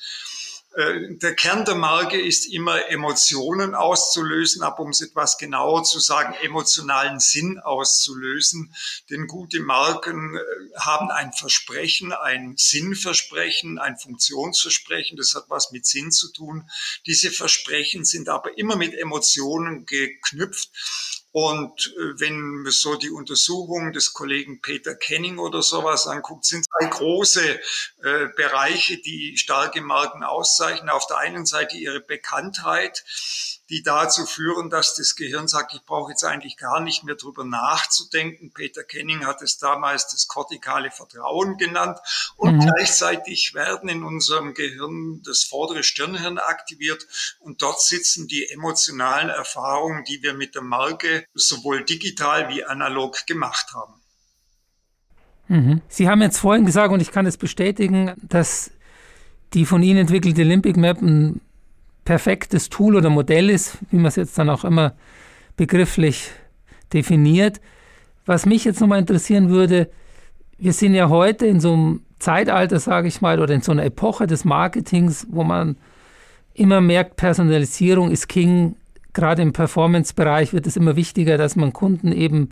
Äh, 0.76 1.16
der 1.16 1.36
Kern 1.36 1.66
der 1.66 1.76
Marke 1.76 2.20
ist 2.20 2.46
immer 2.46 2.90
Emotionen 2.90 3.74
auszulösen, 3.74 4.62
aber 4.62 4.82
um 4.82 4.92
es 4.92 5.02
etwas 5.02 5.38
genauer 5.38 5.84
zu 5.84 6.00
sagen, 6.00 6.36
emotionalen 6.42 7.20
Sinn 7.20 7.60
auszulösen. 7.60 8.74
Denn 9.10 9.28
gute 9.28 9.62
Marken 9.62 10.38
äh, 10.38 10.80
haben 10.80 11.10
ein 11.10 11.34
Versprechen, 11.34 12.14
ein 12.14 12.54
Sinnversprechen, 12.58 13.80
ein 13.80 13.98
Funktionsversprechen. 13.98 15.18
Das 15.18 15.34
hat 15.34 15.46
was 15.48 15.72
mit 15.72 15.88
Sinn 15.88 16.12
zu 16.12 16.32
tun. 16.32 16.70
Diese 17.08 17.32
Versprechen 17.32 18.06
sind 18.06 18.30
aber 18.30 18.58
immer 18.58 18.76
mit 18.76 18.94
Emotionen 18.94 19.86
geknüpft. 19.88 20.70
Und 21.32 21.94
äh, 21.96 22.20
wenn 22.20 22.40
man 22.40 22.72
so 22.72 22.96
die 22.96 23.12
Untersuchung 23.12 23.92
des 23.92 24.14
Kollegen 24.14 24.62
Peter 24.62 24.96
Kenning 24.96 25.38
oder 25.38 25.62
sowas 25.62 26.08
anguckt, 26.08 26.46
sind 26.46 26.66
zwei 26.66 26.88
große 26.88 27.60
äh, 28.04 28.28
Bereiche, 28.36 28.98
die 28.98 29.38
starke 29.38 29.82
Marken 29.82 30.24
auszeichnen. 30.24 30.90
Auf 30.90 31.06
der 31.06 31.18
einen 31.18 31.46
Seite 31.46 31.78
ihre 31.78 32.00
Bekanntheit, 32.00 33.04
die 33.70 33.84
dazu 33.84 34.26
führen, 34.26 34.70
dass 34.70 34.96
das 34.96 35.16
Gehirn 35.16 35.48
sagt, 35.48 35.74
ich 35.74 35.84
brauche 35.86 36.12
jetzt 36.12 36.24
eigentlich 36.24 36.58
gar 36.58 36.80
nicht 36.82 37.04
mehr 37.04 37.16
drüber 37.16 37.46
nachzudenken. 37.46 38.52
Peter 38.52 38.84
Kenning 38.84 39.26
hat 39.26 39.42
es 39.42 39.60
damals 39.60 40.08
das 40.08 40.28
kortikale 40.28 40.90
Vertrauen 40.90 41.58
genannt. 41.58 42.00
Und 42.36 42.58
mhm. 42.58 42.62
gleichzeitig 42.62 43.54
werden 43.54 43.90
in 43.90 44.04
unserem 44.04 44.54
Gehirn 44.56 45.22
das 45.24 45.44
vordere 45.44 45.84
Stirnhirn 45.84 46.40
aktiviert 46.40 47.06
und 47.40 47.62
dort 47.62 47.82
sitzen 47.82 48.28
die 48.28 48.50
emotionalen 48.50 49.30
Erfahrungen, 49.30 50.04
die 50.04 50.24
wir 50.24 50.34
mit 50.34 50.56
der 50.56 50.64
Marke 50.64 51.26
sowohl 51.34 51.84
digital 51.84 52.50
wie 52.50 52.64
analog 52.64 53.28
gemacht 53.28 53.74
haben. 53.74 53.94
Mhm. 55.48 55.82
Sie 55.88 56.10
haben 56.10 56.22
jetzt 56.22 56.38
vorhin 56.38 56.66
gesagt, 56.66 56.92
und 56.92 57.02
ich 57.02 57.12
kann 57.12 57.26
es 57.26 57.38
bestätigen, 57.38 58.14
dass 58.22 58.72
die 59.54 59.66
von 59.66 59.84
Ihnen 59.84 60.00
entwickelte 60.00 60.42
Olympic 60.42 60.80
Map 60.80 61.02
ein 61.02 61.42
perfektes 62.10 62.70
Tool 62.70 62.96
oder 62.96 63.12
Modell 63.12 63.52
ist, 63.52 63.78
wie 63.92 63.98
man 63.98 64.08
es 64.08 64.16
jetzt 64.16 64.36
dann 64.40 64.50
auch 64.50 64.66
immer 64.66 64.94
begrifflich 65.58 66.32
definiert. 66.92 67.62
Was 68.26 68.48
mich 68.48 68.66
jetzt 68.66 68.82
nochmal 68.82 68.98
interessieren 68.98 69.50
würde, 69.50 69.92
wir 70.58 70.74
sind 70.74 70.96
ja 70.96 71.10
heute 71.10 71.46
in 71.46 71.60
so 71.60 71.72
einem 71.72 72.02
Zeitalter, 72.18 72.80
sage 72.80 73.08
ich 73.08 73.22
mal, 73.22 73.40
oder 73.40 73.54
in 73.54 73.62
so 73.62 73.72
einer 73.72 73.86
Epoche 73.86 74.26
des 74.26 74.44
Marketings, 74.44 75.28
wo 75.30 75.44
man 75.44 75.78
immer 76.56 76.82
merkt, 76.82 77.16
Personalisierung 77.16 78.10
ist 78.10 78.28
King. 78.28 78.76
Gerade 79.14 79.44
im 79.44 79.54
Performance-Bereich 79.54 80.52
wird 80.52 80.66
es 80.66 80.78
immer 80.78 80.96
wichtiger, 80.96 81.38
dass 81.38 81.56
man 81.56 81.74
Kunden 81.74 82.12
eben 82.12 82.50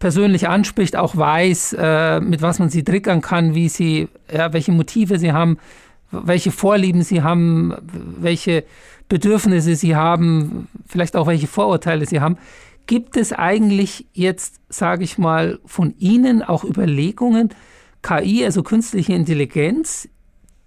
persönlich 0.00 0.48
anspricht, 0.48 0.96
auch 0.96 1.16
weiß, 1.16 1.76
äh, 1.78 2.18
mit 2.18 2.42
was 2.42 2.58
man 2.58 2.70
sie 2.70 2.82
triggern 2.82 3.20
kann, 3.20 3.54
wie 3.54 3.68
sie, 3.68 4.08
ja, 4.32 4.52
welche 4.52 4.72
Motive 4.72 5.20
sie 5.20 5.30
haben, 5.30 5.58
welche 6.10 6.50
Vorlieben 6.50 7.02
sie 7.02 7.22
haben, 7.22 7.74
welche 8.18 8.64
Bedürfnisse 9.08 9.76
sie 9.76 9.96
haben, 9.96 10.68
vielleicht 10.86 11.16
auch 11.16 11.26
welche 11.26 11.46
Vorurteile 11.46 12.06
sie 12.06 12.20
haben. 12.20 12.38
Gibt 12.86 13.16
es 13.16 13.32
eigentlich 13.32 14.06
jetzt, 14.12 14.60
sage 14.68 15.04
ich 15.04 15.18
mal, 15.18 15.58
von 15.64 15.94
Ihnen 15.98 16.42
auch 16.42 16.64
Überlegungen, 16.64 17.50
KI, 18.02 18.44
also 18.44 18.62
künstliche 18.62 19.12
Intelligenz, 19.12 20.08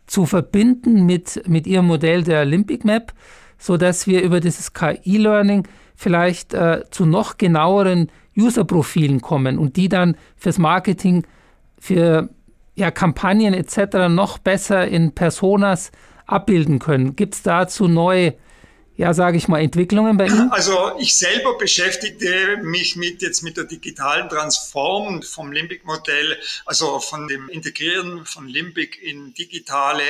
zu 0.07 0.25
verbinden 0.25 1.05
mit, 1.05 1.41
mit 1.47 1.65
Ihrem 1.65 1.87
Modell 1.87 2.23
der 2.23 2.41
Olympic 2.41 2.85
Map, 2.85 3.13
sodass 3.57 4.07
wir 4.07 4.21
über 4.21 4.39
dieses 4.39 4.73
KI-Learning 4.73 5.67
vielleicht 5.95 6.53
äh, 6.53 6.83
zu 6.91 7.05
noch 7.05 7.37
genaueren 7.37 8.09
User-Profilen 8.37 9.21
kommen 9.21 9.57
und 9.57 9.77
die 9.77 9.89
dann 9.89 10.15
fürs 10.35 10.57
Marketing, 10.57 11.25
für 11.79 12.29
ja, 12.75 12.91
Kampagnen 12.91 13.53
etc. 13.53 14.09
noch 14.09 14.37
besser 14.37 14.87
in 14.87 15.13
Personas 15.13 15.91
abbilden 16.25 16.79
können. 16.79 17.15
Gibt 17.15 17.35
es 17.35 17.43
dazu 17.43 17.87
neue 17.87 18.35
ja, 18.95 19.13
sage 19.13 19.37
ich 19.37 19.47
mal, 19.47 19.59
Entwicklungen 19.59 20.17
bei 20.17 20.27
Ihnen? 20.27 20.51
Also 20.51 20.91
ich 20.99 21.17
selber 21.17 21.57
beschäftigte 21.57 22.57
mich 22.61 22.95
mit 22.95 23.21
jetzt 23.23 23.41
mit 23.41 23.57
der 23.57 23.63
digitalen 23.63 24.29
Transform 24.29 25.23
vom 25.23 25.51
Limbic-Modell, 25.51 26.37
also 26.65 26.99
von 26.99 27.27
dem 27.27 27.49
Integrieren 27.49 28.25
von 28.25 28.47
Limbic 28.47 29.01
in 29.01 29.33
digitale 29.33 30.03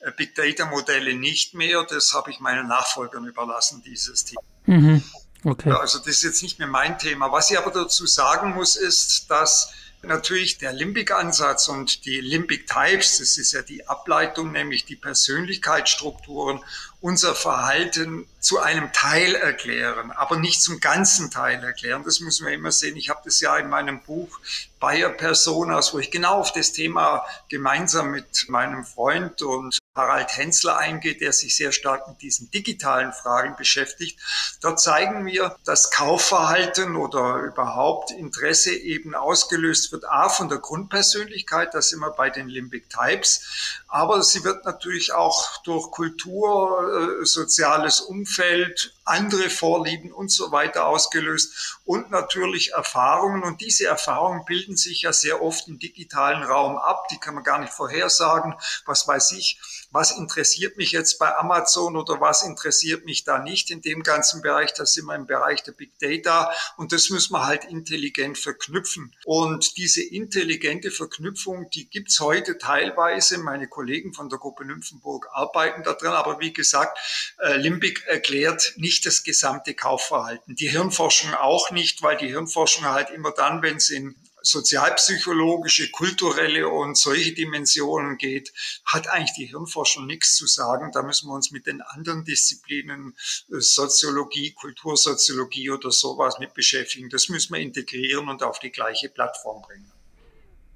äh, 0.00 0.12
Big 0.14 0.34
Data-Modelle 0.34 1.14
nicht 1.14 1.54
mehr. 1.54 1.86
Das 1.88 2.12
habe 2.12 2.30
ich 2.30 2.40
meinen 2.40 2.68
Nachfolgern 2.68 3.24
überlassen, 3.24 3.82
dieses 3.86 4.24
Thema. 4.24 4.42
Mhm. 4.66 5.02
Okay. 5.44 5.70
Also 5.70 5.98
das 5.98 6.08
ist 6.08 6.24
jetzt 6.24 6.42
nicht 6.42 6.58
mehr 6.58 6.68
mein 6.68 6.98
Thema. 6.98 7.32
Was 7.32 7.50
ich 7.50 7.56
aber 7.56 7.70
dazu 7.70 8.04
sagen 8.04 8.54
muss, 8.54 8.76
ist, 8.76 9.30
dass 9.30 9.72
natürlich 10.02 10.58
der 10.58 10.72
Limbic-Ansatz 10.72 11.68
und 11.68 12.04
die 12.04 12.20
Limbic 12.20 12.66
Types, 12.66 13.18
das 13.18 13.38
ist 13.38 13.52
ja 13.52 13.62
die 13.62 13.88
Ableitung, 13.88 14.52
nämlich 14.52 14.84
die 14.84 14.96
Persönlichkeitsstrukturen, 14.96 16.60
unser 17.00 17.34
Verhalten 17.34 18.26
zu 18.40 18.58
einem 18.58 18.92
Teil 18.92 19.34
erklären, 19.34 20.10
aber 20.10 20.36
nicht 20.36 20.62
zum 20.62 20.80
ganzen 20.80 21.30
Teil 21.30 21.62
erklären. 21.62 22.02
Das 22.04 22.20
muss 22.20 22.40
man 22.40 22.52
immer 22.52 22.72
sehen. 22.72 22.96
Ich 22.96 23.10
habe 23.10 23.20
das 23.24 23.40
ja 23.40 23.56
in 23.58 23.68
meinem 23.68 24.02
Buch 24.02 24.40
Bayer 24.80 25.10
Personas, 25.10 25.92
wo 25.94 25.98
ich 25.98 26.10
genau 26.10 26.40
auf 26.40 26.52
das 26.52 26.72
Thema 26.72 27.24
gemeinsam 27.48 28.10
mit 28.10 28.48
meinem 28.48 28.84
Freund 28.84 29.42
und 29.42 29.78
Harald 29.96 30.36
Hensler 30.36 30.76
eingeht, 30.76 31.20
der 31.20 31.32
sich 31.32 31.56
sehr 31.56 31.72
stark 31.72 32.06
mit 32.08 32.22
diesen 32.22 32.50
digitalen 32.50 33.12
Fragen 33.12 33.56
beschäftigt. 33.56 34.20
Dort 34.60 34.80
zeigen 34.80 35.26
wir, 35.26 35.56
dass 35.64 35.90
Kaufverhalten 35.90 36.96
oder 36.96 37.38
überhaupt 37.38 38.10
Interesse 38.10 38.74
eben 38.74 39.14
ausgelöst 39.14 39.92
wird, 39.92 40.04
a 40.04 40.28
von 40.28 40.48
der 40.48 40.58
Grundpersönlichkeit, 40.58 41.74
das 41.74 41.92
immer 41.92 42.10
bei 42.10 42.30
den 42.30 42.48
Limbic 42.48 42.90
Types, 42.90 43.82
aber 43.88 44.22
sie 44.22 44.44
wird 44.44 44.64
natürlich 44.64 45.12
auch 45.12 45.62
durch 45.62 45.90
Kultur, 45.90 47.20
äh, 47.22 47.24
soziales 47.24 48.00
Umfeld, 48.00 48.94
andere 49.04 49.48
Vorlieben 49.48 50.12
und 50.12 50.30
so 50.30 50.50
weiter 50.52 50.86
ausgelöst 50.86 51.78
und 51.84 52.10
natürlich 52.10 52.72
Erfahrungen. 52.72 53.42
Und 53.44 53.60
diese 53.60 53.86
Erfahrungen 53.86 54.44
bilden 54.44 54.76
sich 54.76 55.02
ja 55.02 55.12
sehr 55.12 55.42
oft 55.42 55.68
im 55.68 55.78
digitalen 55.78 56.42
Raum 56.42 56.76
ab. 56.76 57.08
Die 57.08 57.18
kann 57.18 57.34
man 57.34 57.44
gar 57.44 57.58
nicht 57.58 57.72
vorhersagen. 57.72 58.54
Was 58.84 59.06
weiß 59.06 59.32
ich, 59.32 59.60
was 59.96 60.16
interessiert 60.16 60.76
mich 60.76 60.92
jetzt 60.92 61.18
bei 61.18 61.36
Amazon 61.36 61.96
oder 61.96 62.20
was 62.20 62.42
interessiert 62.42 63.04
mich 63.04 63.24
da 63.24 63.38
nicht 63.38 63.70
in 63.70 63.82
dem 63.82 64.02
ganzen 64.02 64.42
Bereich. 64.42 64.72
Da 64.74 64.86
sind 64.86 65.06
wir 65.06 65.14
im 65.14 65.26
Bereich 65.26 65.62
der 65.62 65.72
Big 65.72 65.98
Data 65.98 66.52
und 66.76 66.92
das 66.92 67.10
müssen 67.10 67.32
wir 67.32 67.46
halt 67.46 67.64
intelligent 67.64 68.38
verknüpfen. 68.38 69.14
Und 69.24 69.76
diese 69.76 70.02
intelligente 70.02 70.90
Verknüpfung, 70.90 71.70
die 71.70 71.88
gibt's 71.88 72.18
heute 72.20 72.58
teilweise. 72.58 73.38
Meine 73.38 73.68
Kollegen 73.68 74.14
von 74.14 74.28
der 74.28 74.38
Gruppe 74.38 74.64
Nymphenburg 74.64 75.28
arbeiten 75.32 75.82
daran. 75.82 76.14
Aber 76.14 76.40
wie 76.40 76.52
gesagt, 76.52 76.98
äh, 77.38 77.56
Limbic 77.56 78.04
erklärt 78.06 78.74
nicht 78.76 78.96
nicht 78.96 79.04
das 79.04 79.24
gesamte 79.24 79.74
Kaufverhalten. 79.74 80.54
Die 80.54 80.68
Hirnforschung 80.68 81.34
auch 81.34 81.70
nicht, 81.70 82.02
weil 82.02 82.16
die 82.16 82.28
Hirnforschung 82.28 82.84
halt 82.84 83.10
immer 83.10 83.32
dann, 83.32 83.60
wenn 83.60 83.76
es 83.76 83.90
in 83.90 84.14
sozialpsychologische, 84.46 85.90
kulturelle 85.90 86.68
und 86.68 86.96
solche 86.96 87.32
Dimensionen 87.32 88.16
geht, 88.16 88.52
hat 88.84 89.08
eigentlich 89.08 89.34
die 89.34 89.46
Hirnforschung 89.46 90.06
nichts 90.06 90.34
zu 90.36 90.46
sagen. 90.46 90.90
Da 90.92 91.02
müssen 91.02 91.28
wir 91.28 91.34
uns 91.34 91.50
mit 91.50 91.66
den 91.66 91.82
anderen 91.82 92.24
Disziplinen, 92.24 93.14
äh, 93.50 93.60
Soziologie, 93.60 94.52
Kultursoziologie 94.52 95.70
oder 95.70 95.90
sowas 95.90 96.38
mit 96.38 96.54
beschäftigen. 96.54 97.10
Das 97.10 97.28
müssen 97.28 97.54
wir 97.54 97.60
integrieren 97.60 98.28
und 98.28 98.42
auf 98.42 98.58
die 98.58 98.70
gleiche 98.70 99.08
Plattform 99.08 99.62
bringen. 99.62 99.90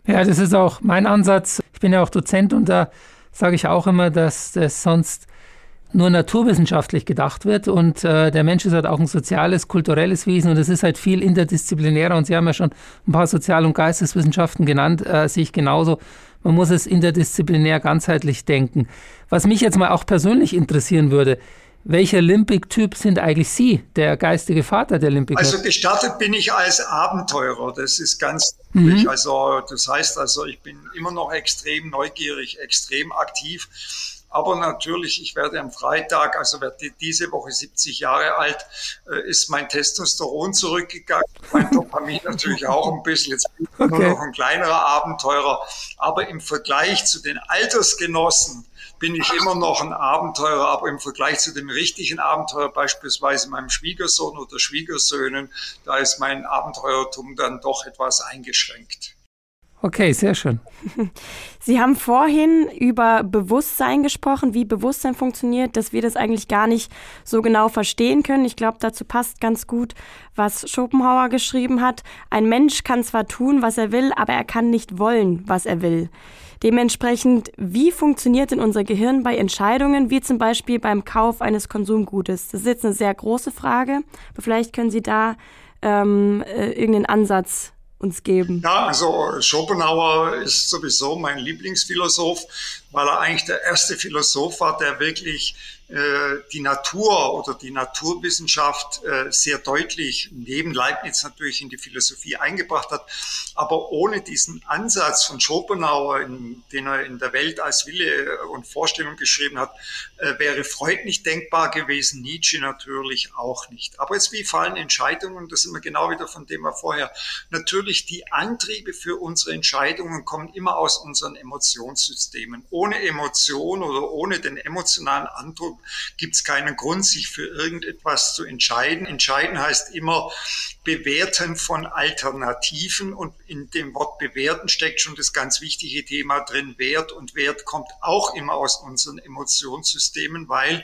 Ja, 0.07 0.25
das 0.25 0.39
ist 0.39 0.55
auch 0.55 0.81
mein 0.81 1.07
Ansatz. 1.07 1.63
Ich 1.73 1.81
bin 1.81 1.93
ja 1.93 2.03
auch 2.03 2.11
Dozent 2.11 2.53
und 2.53 2.67
da 2.69 2.91
sage 3.33 3.55
ich 3.55 3.67
auch 3.67 3.87
immer, 3.87 4.11
dass 4.11 4.53
das 4.53 4.83
sonst 4.83 5.27
nur 5.93 6.11
naturwissenschaftlich 6.11 7.05
gedacht 7.05 7.45
wird 7.45 7.69
und 7.69 8.05
äh, 8.05 8.31
der 8.31 8.45
Mensch 8.45 8.65
ist 8.65 8.73
halt 8.73 8.87
auch 8.87 9.01
ein 9.01 9.07
soziales, 9.07 9.69
kulturelles 9.69 10.27
Wesen 10.27 10.51
und 10.51 10.57
es 10.57 10.69
ist 10.69 10.83
halt 10.83 10.99
viel 10.99 11.23
interdisziplinärer 11.23 12.17
und 12.17 12.27
Sie 12.27 12.37
haben 12.37 12.47
ja 12.47 12.53
schon 12.53 12.71
ein 13.07 13.13
paar 13.13 13.27
Sozial- 13.27 13.65
und 13.65 13.75
Geisteswissenschaften 13.75 14.67
genannt, 14.67 15.05
äh, 15.07 15.29
sehe 15.29 15.43
ich 15.43 15.53
genauso. 15.53 15.99
Man 16.43 16.55
muss 16.55 16.71
es 16.71 16.87
interdisziplinär 16.87 17.81
ganzheitlich 17.81 18.45
denken. 18.45 18.89
Was 19.29 19.47
mich 19.47 19.61
jetzt 19.61 19.77
mal 19.77 19.91
auch 19.91 20.07
persönlich 20.07 20.55
interessieren 20.55 21.11
würde, 21.11 21.39
welcher 21.85 22.21
Limbic-Typ 22.21 22.95
sind 22.95 23.19
eigentlich 23.19 23.49
Sie, 23.49 23.83
der 23.97 24.17
geistige 24.17 24.63
Vater 24.63 24.99
der 24.99 25.11
Limbic? 25.11 25.39
Also 25.39 25.63
gestartet 25.63 26.19
bin 26.19 26.35
ich 26.35 26.53
als 26.53 26.81
Abenteurer, 26.81 27.73
das 27.75 27.99
ist 27.99 28.19
ganz 28.19 28.57
mhm. 28.75 29.09
Also 29.09 29.61
das 29.69 29.89
heißt 29.89 30.19
also, 30.19 30.45
ich 30.45 30.61
bin 30.61 30.77
immer 30.97 31.11
noch 31.11 31.33
extrem 31.33 31.89
neugierig, 31.89 32.59
extrem 32.61 33.13
aktiv 33.13 33.67
aber 34.31 34.55
natürlich, 34.57 35.21
ich 35.21 35.35
werde 35.35 35.59
am 35.59 35.73
Freitag, 35.73 36.37
also 36.37 36.61
werde 36.61 36.91
diese 37.01 37.33
Woche 37.33 37.51
70 37.51 37.99
Jahre 37.99 38.37
alt, 38.37 38.65
äh, 39.11 39.29
ist 39.29 39.51
mein 39.51 39.69
Testosteron 39.69 40.55
zurückgegangen, 40.55 41.25
mein 41.53 41.69
Dopamin 41.73 42.21
natürlich 42.23 42.67
auch 42.69 42.93
ein 42.93 43.03
bisschen. 43.03 43.33
Jetzt 43.33 43.49
bin 43.57 43.67
ich 43.67 43.81
okay. 43.81 43.99
nur 43.99 44.09
noch 44.11 44.21
ein 44.21 44.33
kleinerer 44.33 44.87
Abenteurer. 44.87 45.67
Aber 45.99 46.29
im 46.29 46.41
Vergleich 46.41 47.05
zu 47.07 47.21
den 47.21 47.39
Altersgenossen 47.39 48.65
bin 49.01 49.17
ich 49.17 49.33
immer 49.33 49.57
noch 49.57 49.81
ein 49.81 49.93
Abenteurer, 49.93 50.69
aber 50.69 50.89
im 50.89 51.01
Vergleich 51.01 51.41
zu 51.41 51.53
dem 51.53 51.69
richtigen 51.69 52.21
Abenteuer, 52.21 52.73
beispielsweise 52.73 53.49
meinem 53.49 53.71
Schwiegersohn 53.71 54.39
oder 54.39 54.59
Schwiegersöhnen, 54.61 55.53
da 55.85 55.97
ist 55.97 56.21
mein 56.21 56.47
Abenteuertum 56.47 57.35
dann 57.35 57.61
doch 57.61 57.85
etwas 57.87 58.21
eingeschränkt. 58.21 59.17
Okay, 59.83 60.13
sehr 60.13 60.35
schön. 60.35 60.61
Sie 61.61 61.81
haben 61.81 61.97
vorhin 61.97 62.69
über 62.79 63.23
Bewusstsein 63.23 64.03
gesprochen, 64.03 64.53
wie 64.53 64.67
Bewusstsein 64.67 65.15
funktioniert, 65.15 65.75
dass 65.77 65.95
wir 65.95 66.03
das 66.03 66.17
eigentlich 66.17 66.49
gar 66.49 66.67
nicht 66.67 66.93
so 67.25 67.41
genau 67.41 67.71
verstehen 67.71 68.23
können. 68.23 68.45
Ich 68.45 68.57
glaube, 68.57 68.77
dazu 68.81 69.07
passt 69.07 69.41
ganz 69.41 69.67
gut, 69.67 69.95
was 70.37 70.71
Schopenhauer 70.71 71.31
geschrieben 71.31 71.81
hat. 71.81 72.03
Ein 72.29 72.47
Mensch 72.47 72.85
kann 72.85 73.03
zwar 73.05 73.27
tun, 73.27 73.63
was 73.63 73.79
er 73.79 73.91
will, 73.91 74.13
aber 74.17 74.35
er 74.35 74.45
kann 74.45 74.69
nicht 74.69 74.99
wollen, 74.99 75.45
was 75.47 75.65
er 75.65 75.81
will. 75.81 76.11
Dementsprechend, 76.63 77.51
wie 77.57 77.91
funktioniert 77.91 78.51
denn 78.51 78.61
unser 78.61 78.85
Gehirn 78.85 79.23
bei 79.23 79.35
Entscheidungen, 79.35 80.11
wie 80.11 80.21
zum 80.21 80.37
Beispiel 80.37 80.79
beim 80.79 81.07
Kauf 81.07 81.41
eines 81.41 81.71
Konsumgutes? 81.71 82.49
Das 82.49 82.61
ist 82.61 82.67
jetzt 82.67 82.85
eine 82.85 82.93
sehr 82.93 83.15
große 83.15 83.51
Frage, 83.51 84.01
aber 84.35 84.43
vielleicht 84.43 84.75
können 84.75 84.91
Sie 84.91 85.01
da 85.01 85.37
ähm, 85.81 86.45
äh, 86.47 86.73
irgendeinen 86.73 87.07
Ansatz 87.07 87.73
uns 88.01 88.23
geben? 88.23 88.61
Ja, 88.65 88.87
also 88.87 89.41
Schopenhauer 89.41 90.37
ist 90.37 90.71
sowieso 90.71 91.17
mein 91.17 91.39
Lieblingsphilosoph, 91.39 92.45
weil 92.91 93.07
er 93.07 93.21
eigentlich 93.21 93.45
der 93.45 93.63
erste 93.63 93.97
Philosoph 93.97 94.61
war, 94.61 94.79
der 94.79 95.01
wirklich 95.01 95.55
äh, 95.91 96.45
die 96.53 96.61
Natur 96.61 97.35
oder 97.35 97.55
die 97.55 97.73
Naturwissenschaft 97.73 99.03
äh, 99.03 99.33
sehr 99.33 99.59
deutlich 99.59 100.29
neben 100.31 100.73
Leibniz 100.73 101.25
natürlich 101.25 101.63
in 101.63 101.69
die 101.69 101.79
Philosophie 101.79 102.37
eingebracht 102.37 102.91
hat. 102.91 103.05
Aber 103.57 103.91
ohne 103.91 104.21
diesen 104.21 104.63
Ansatz 104.67 105.25
von 105.25 105.41
Schopenhauer, 105.41 106.21
in, 106.21 106.63
den 106.73 106.87
er 106.87 107.05
in 107.05 107.19
der 107.19 107.33
Welt 107.33 107.59
als 107.59 107.87
Wille 107.87 108.39
und 108.53 108.69
Vorstellung 108.69 109.17
geschrieben 109.17 109.59
hat, 109.59 109.75
äh, 110.19 110.39
wäre 110.39 110.63
Freud 110.63 111.05
nicht 111.05 111.27
denkbar 111.27 111.73
gewesen, 111.73 112.23
Nietzsche 112.23 112.61
natürlich 112.61 113.35
auch 113.37 113.69
nicht. 113.71 113.99
Aber 113.99 114.15
jetzt 114.15 114.31
wie 114.31 114.45
fallen 114.45 114.77
Entscheidungen, 114.77 115.49
das 115.49 115.63
sind 115.63 115.73
wir 115.73 115.81
genau 115.81 116.09
wieder 116.11 116.29
von 116.29 116.47
dem 116.47 116.63
wir 116.63 116.73
vorher. 116.73 117.11
Natürlich 117.51 118.07
die 118.07 118.31
Antriebe 118.31 118.93
für 118.93 119.21
unsere 119.21 119.57
Entscheidungen 119.57 120.25
kommen 120.25 120.55
immer 120.55 120.77
aus 120.77 120.99
unseren 120.99 121.35
Emotionssystemen. 121.35 122.65
Ohne 122.81 123.03
Emotion 123.03 123.83
oder 123.83 124.11
ohne 124.11 124.41
den 124.41 124.57
emotionalen 124.57 125.27
Antrieb 125.27 125.75
gibt 126.17 126.35
es 126.35 126.45
keinen 126.45 126.77
Grund, 126.77 127.05
sich 127.05 127.29
für 127.29 127.47
irgendetwas 127.47 128.35
zu 128.35 128.43
entscheiden. 128.45 129.05
Entscheiden 129.05 129.59
heißt 129.59 129.95
immer 129.95 130.33
Bewerten 130.83 131.57
von 131.57 131.85
Alternativen 131.85 133.13
und 133.13 133.35
in 133.47 133.69
dem 133.69 133.93
Wort 133.95 134.19
bewerten 134.19 134.71
steckt 134.71 135.03
schon 135.03 135.15
das 135.15 135.35
ganz 135.35 135.61
wichtige 135.61 136.07
Thema 136.07 136.41
drin. 136.41 136.75
Wert 136.79 137.13
und 137.13 137.35
Wert 137.35 137.67
kommt 137.67 137.91
auch 138.01 138.35
immer 138.35 138.55
aus 138.55 138.81
unseren 138.81 139.19
Emotionssystemen, 139.19 140.49
weil 140.49 140.83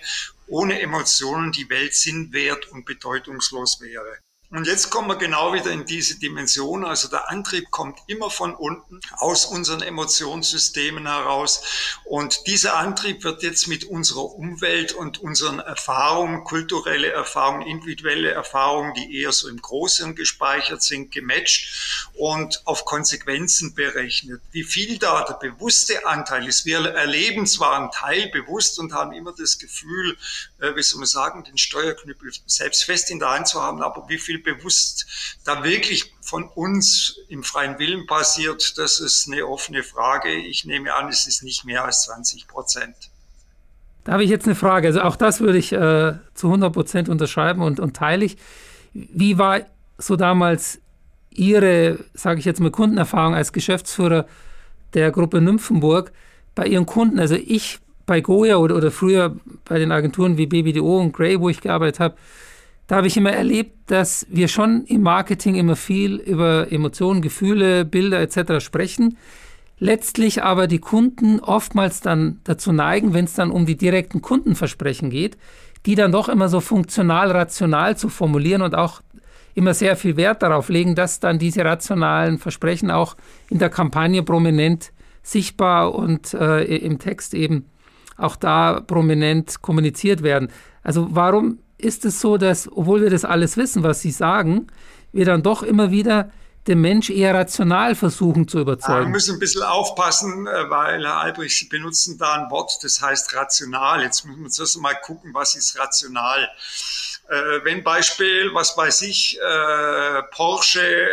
ohne 0.49 0.79
Emotionen 0.83 1.51
die 1.51 1.71
Welt 1.71 1.95
sinnwert 1.95 2.67
und 2.73 2.85
bedeutungslos 2.85 3.81
wäre. 3.81 4.19
Und 4.51 4.67
jetzt 4.67 4.91
kommen 4.91 5.09
wir 5.09 5.17
genau 5.17 5.53
wieder 5.53 5.73
in 5.73 5.85
diese 5.85 6.19
Dimension. 6.19 6.85
Also 6.85 7.09
der 7.09 7.29
Antrieb 7.29 7.71
kommt 7.71 7.99
immer 8.07 8.31
von 8.31 8.55
unten 8.55 9.01
aus 9.17 9.45
unseren 9.45 9.83
Emotionssystemen 9.83 11.07
heraus. 11.07 11.63
Und 12.05 12.47
dieser 12.47 12.77
Antrieb 12.77 13.25
wird 13.25 13.43
jetzt 13.43 13.67
mit 13.67 13.85
unserer 13.85 14.25
Umwelt 14.25 14.93
und 14.93 15.19
unseren 15.19 15.59
Erfahrungen, 15.59 16.45
kulturelle 16.45 17.11
Erfahrungen, 17.11 17.67
individuelle 17.67 18.31
Erfahrungen, 18.31 18.95
die 18.95 19.21
eher 19.21 19.33
so 19.33 19.49
im 19.49 19.61
Großen 19.61 20.15
gespeichert 20.15 20.83
sind, 20.83 21.11
gematcht 21.11 22.11
und 22.15 22.63
auf 22.67 22.85
Konsequenzen 22.85 23.75
berechnet. 23.75 24.41
Wie 24.53 24.65
viel 24.65 24.99
da 24.99 25.25
der 25.25 25.35
bewusste 25.35 26.07
Anteil 26.07 26.47
ist. 26.47 26.65
Wir 26.65 26.79
erleben 26.85 27.47
zwar 27.47 27.77
einen 27.79 27.91
Teil 27.91 28.29
bewusst 28.29 28.79
und 28.79 28.93
haben 28.93 29.13
immer 29.13 29.35
das 29.37 29.59
Gefühl, 29.59 30.17
äh, 30.61 30.75
wie 30.77 30.83
soll 30.83 31.01
man 31.01 31.07
sagen, 31.07 31.45
den 31.45 31.59
Steuerknüppel 31.59 32.33
selbst 32.47 32.85
fest 32.85 33.11
in 33.11 33.19
der 33.19 33.31
Hand 33.31 33.49
zu 33.49 33.61
haben, 33.61 33.83
aber 33.83 34.09
wie 34.09 34.19
viel 34.19 34.36
viel 34.37 34.55
bewusst 34.55 35.07
da 35.45 35.65
wirklich 35.65 36.13
von 36.21 36.45
uns 36.45 37.19
im 37.29 37.43
freien 37.43 37.79
Willen 37.79 38.07
passiert, 38.07 38.77
das 38.79 39.01
ist 39.01 39.29
eine 39.31 39.47
offene 39.47 39.83
Frage. 39.83 40.33
Ich 40.33 40.65
nehme 40.65 40.95
an, 40.95 41.09
es 41.09 41.27
ist 41.27 41.43
nicht 41.43 41.65
mehr 41.65 41.85
als 41.85 42.05
20 42.05 42.47
Prozent. 42.47 42.97
Da 44.05 44.13
habe 44.13 44.25
ich 44.25 44.31
jetzt 44.31 44.47
eine 44.47 44.55
Frage. 44.55 44.89
Also 44.89 45.03
auch 45.03 45.17
das 45.17 45.41
würde 45.41 45.59
ich 45.59 45.73
äh, 45.73 46.15
zu 46.35 46.47
100 46.47 46.73
Prozent 46.73 47.09
unterschreiben 47.09 47.63
und, 47.63 47.81
und 47.81 47.97
teile 47.97 48.25
ich. 48.25 48.37
Wie 48.93 49.39
war 49.39 49.61
so 49.99 50.17
damals 50.17 50.81
Ihre, 51.31 51.99
sage 52.15 52.39
ich 52.39 52.47
jetzt 52.47 52.61
mal, 52.61 52.71
Kundenerfahrung 52.71 53.35
als 53.35 53.53
Geschäftsführer 53.53 54.27
der 54.95 55.11
Gruppe 55.11 55.41
Nymphenburg 55.41 56.13
bei 56.55 56.67
Ihren 56.67 56.87
Kunden? 56.87 57.19
Also 57.19 57.35
ich 57.35 57.79
bei 58.07 58.21
Goya 58.21 58.57
oder, 58.57 58.77
oder 58.77 58.91
früher 58.91 59.37
bei 59.65 59.79
den 59.79 59.91
Agenturen 59.91 60.39
wie 60.39 60.47
BBDO 60.47 61.01
und 61.01 61.13
Gray, 61.13 61.41
wo 61.41 61.49
ich 61.49 61.61
gearbeitet 61.61 62.01
habe, 62.01 62.17
da 62.87 62.97
habe 62.97 63.07
ich 63.09 63.17
immer 63.17 63.33
erlebt, 63.33 63.91
dass 63.91 64.27
wir 64.31 64.49
schon 64.49 64.85
im 64.85 65.03
Marketing 65.03 65.57
immer 65.57 65.77
viel 65.77 66.17
über 66.17 66.71
Emotionen, 66.71 67.21
Gefühle, 67.21 67.85
Bilder 67.85 68.21
etc. 68.21 68.65
sprechen. 68.65 69.17
Letztlich 69.79 70.43
aber 70.43 70.69
die 70.69 70.79
Kunden 70.79 71.41
oftmals 71.41 72.01
dann 72.01 72.41
dazu 72.45 72.73
neigen, 72.73 73.13
wenn 73.13 73.27
es 73.27 73.35
dann 73.35 73.51
um 73.51 73.67
die 73.67 73.77
direkten 73.77 74.23
Kundenversprechen 74.23 75.11
geht, 75.11 75.37
die 75.85 75.95
dann 75.95 76.13
doch 76.13 76.29
immer 76.29 76.49
so 76.49 76.61
funktional, 76.61 77.31
rational 77.31 77.97
zu 77.97 78.09
formulieren 78.09 78.63
und 78.63 78.75
auch 78.75 79.03
immer 79.55 79.75
sehr 79.75 79.97
viel 79.97 80.17
Wert 80.17 80.43
darauf 80.43 80.69
legen, 80.69 80.95
dass 80.95 81.21
dann 81.21 81.39
diese 81.39 81.65
rationalen 81.65 82.39
Versprechen 82.39 82.91
auch 82.91 83.17
in 83.51 83.59
der 83.59 83.71
Kampagne 83.71 84.23
prominent 84.23 84.93
sichtbar 85.23 85.95
und 85.95 86.35
äh, 86.35 86.63
im 86.77 86.99
Text 86.99 87.35
eben 87.35 87.67
auch 88.17 88.37
da 88.37 88.81
prominent 88.81 89.61
kommuniziert 89.61 90.23
werden. 90.23 90.49
Also 90.83 91.09
warum 91.11 91.59
ist 91.79 92.05
es 92.05 92.21
so, 92.21 92.37
dass, 92.37 92.71
obwohl 92.71 93.03
wir 93.03 93.11
das 93.11 93.25
alles 93.25 93.57
wissen, 93.57 93.83
was 93.83 94.01
Sie 94.01 94.11
sagen, 94.11 94.69
wir 95.13 95.25
dann 95.25 95.43
doch 95.43 95.63
immer 95.63 95.91
wieder 95.91 96.31
den 96.67 96.81
Mensch 96.81 97.11
eher 97.11 97.33
rational 97.35 97.95
versuchen 97.95 98.49
zu 98.49 98.59
überzeugen. 98.59 98.99
Ja, 98.99 99.05
wir 99.05 99.11
müssen 99.11 99.37
ein 99.37 99.39
bisschen 99.39 99.63
aufpassen, 99.63 100.47
äh, 100.47 100.69
weil 100.69 101.05
Herr 101.05 101.19
Albrecht, 101.19 101.57
Sie 101.57 101.69
benutzen 101.69 102.19
da 102.19 102.35
ein 102.35 102.51
Wort, 102.51 102.79
das 102.83 103.01
heißt 103.01 103.35
rational. 103.35 104.03
Jetzt 104.03 104.25
müssen 104.25 104.43
wir 104.43 104.51
zuerst 104.51 104.79
mal 104.81 104.95
gucken, 104.95 105.33
was 105.33 105.55
ist 105.55 105.79
rational. 105.79 106.49
Äh, 107.29 107.65
wenn 107.65 107.85
Beispiel, 107.85 108.51
was 108.53 108.77
weiß 108.77 109.03
ich, 109.03 109.39
äh, 109.41 110.23
Porsche 110.33 111.07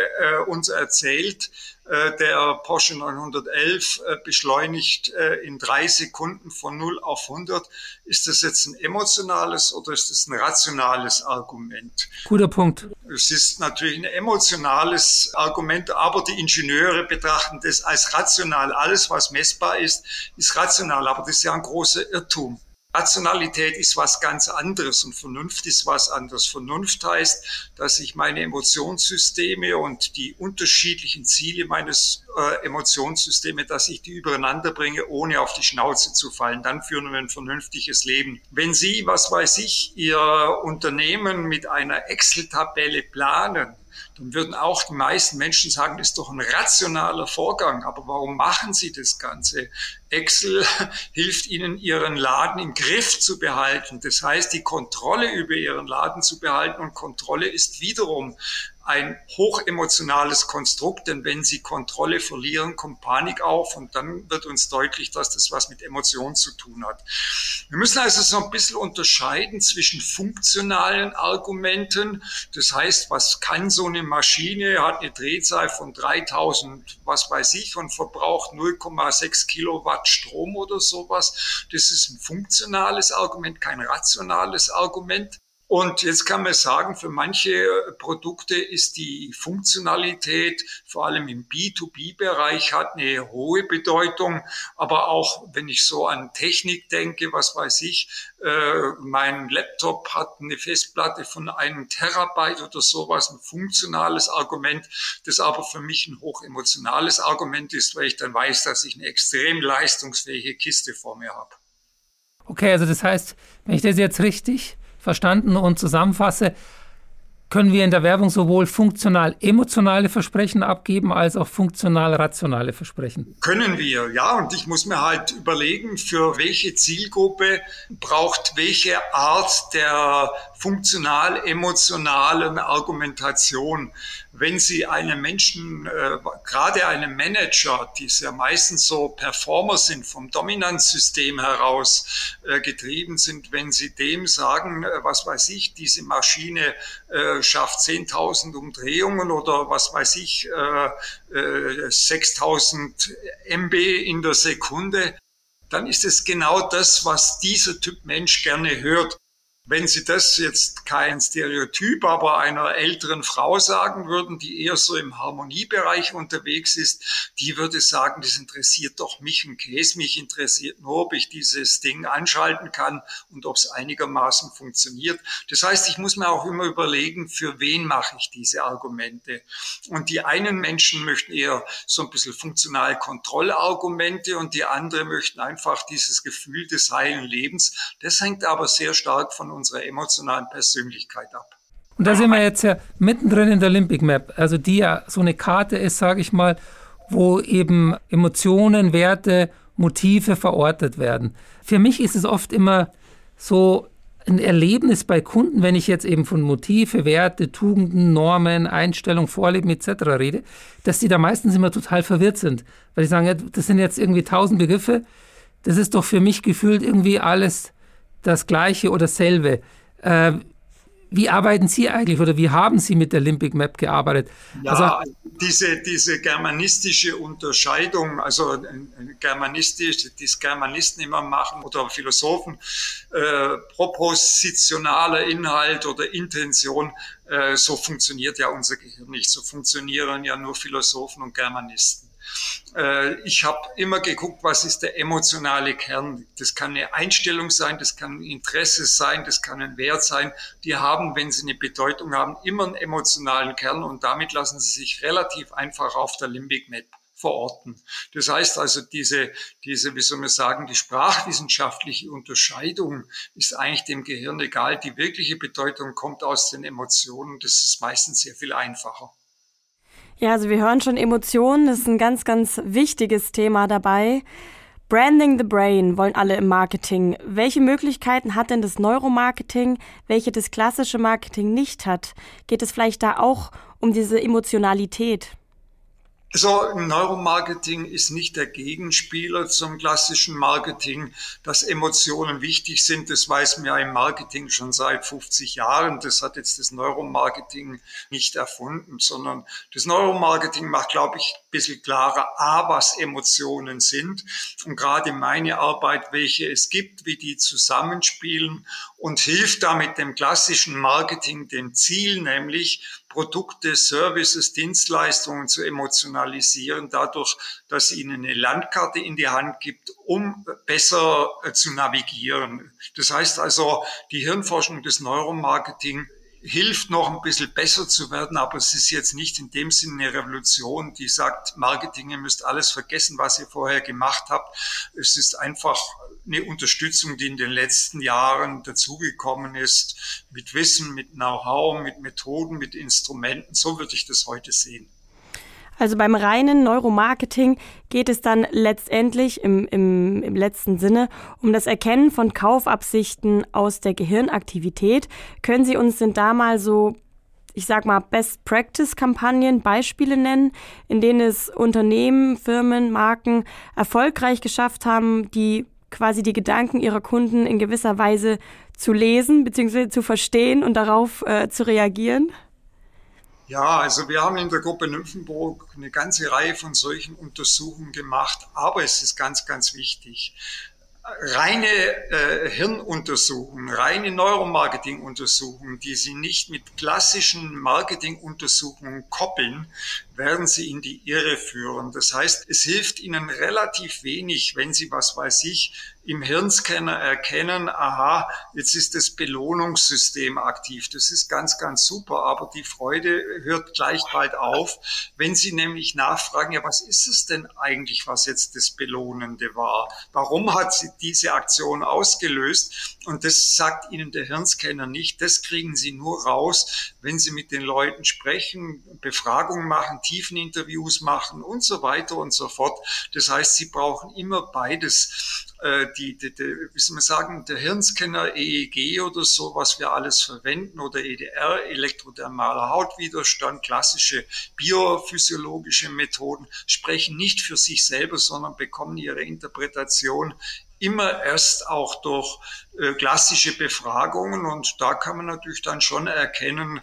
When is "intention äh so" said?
236.12-237.76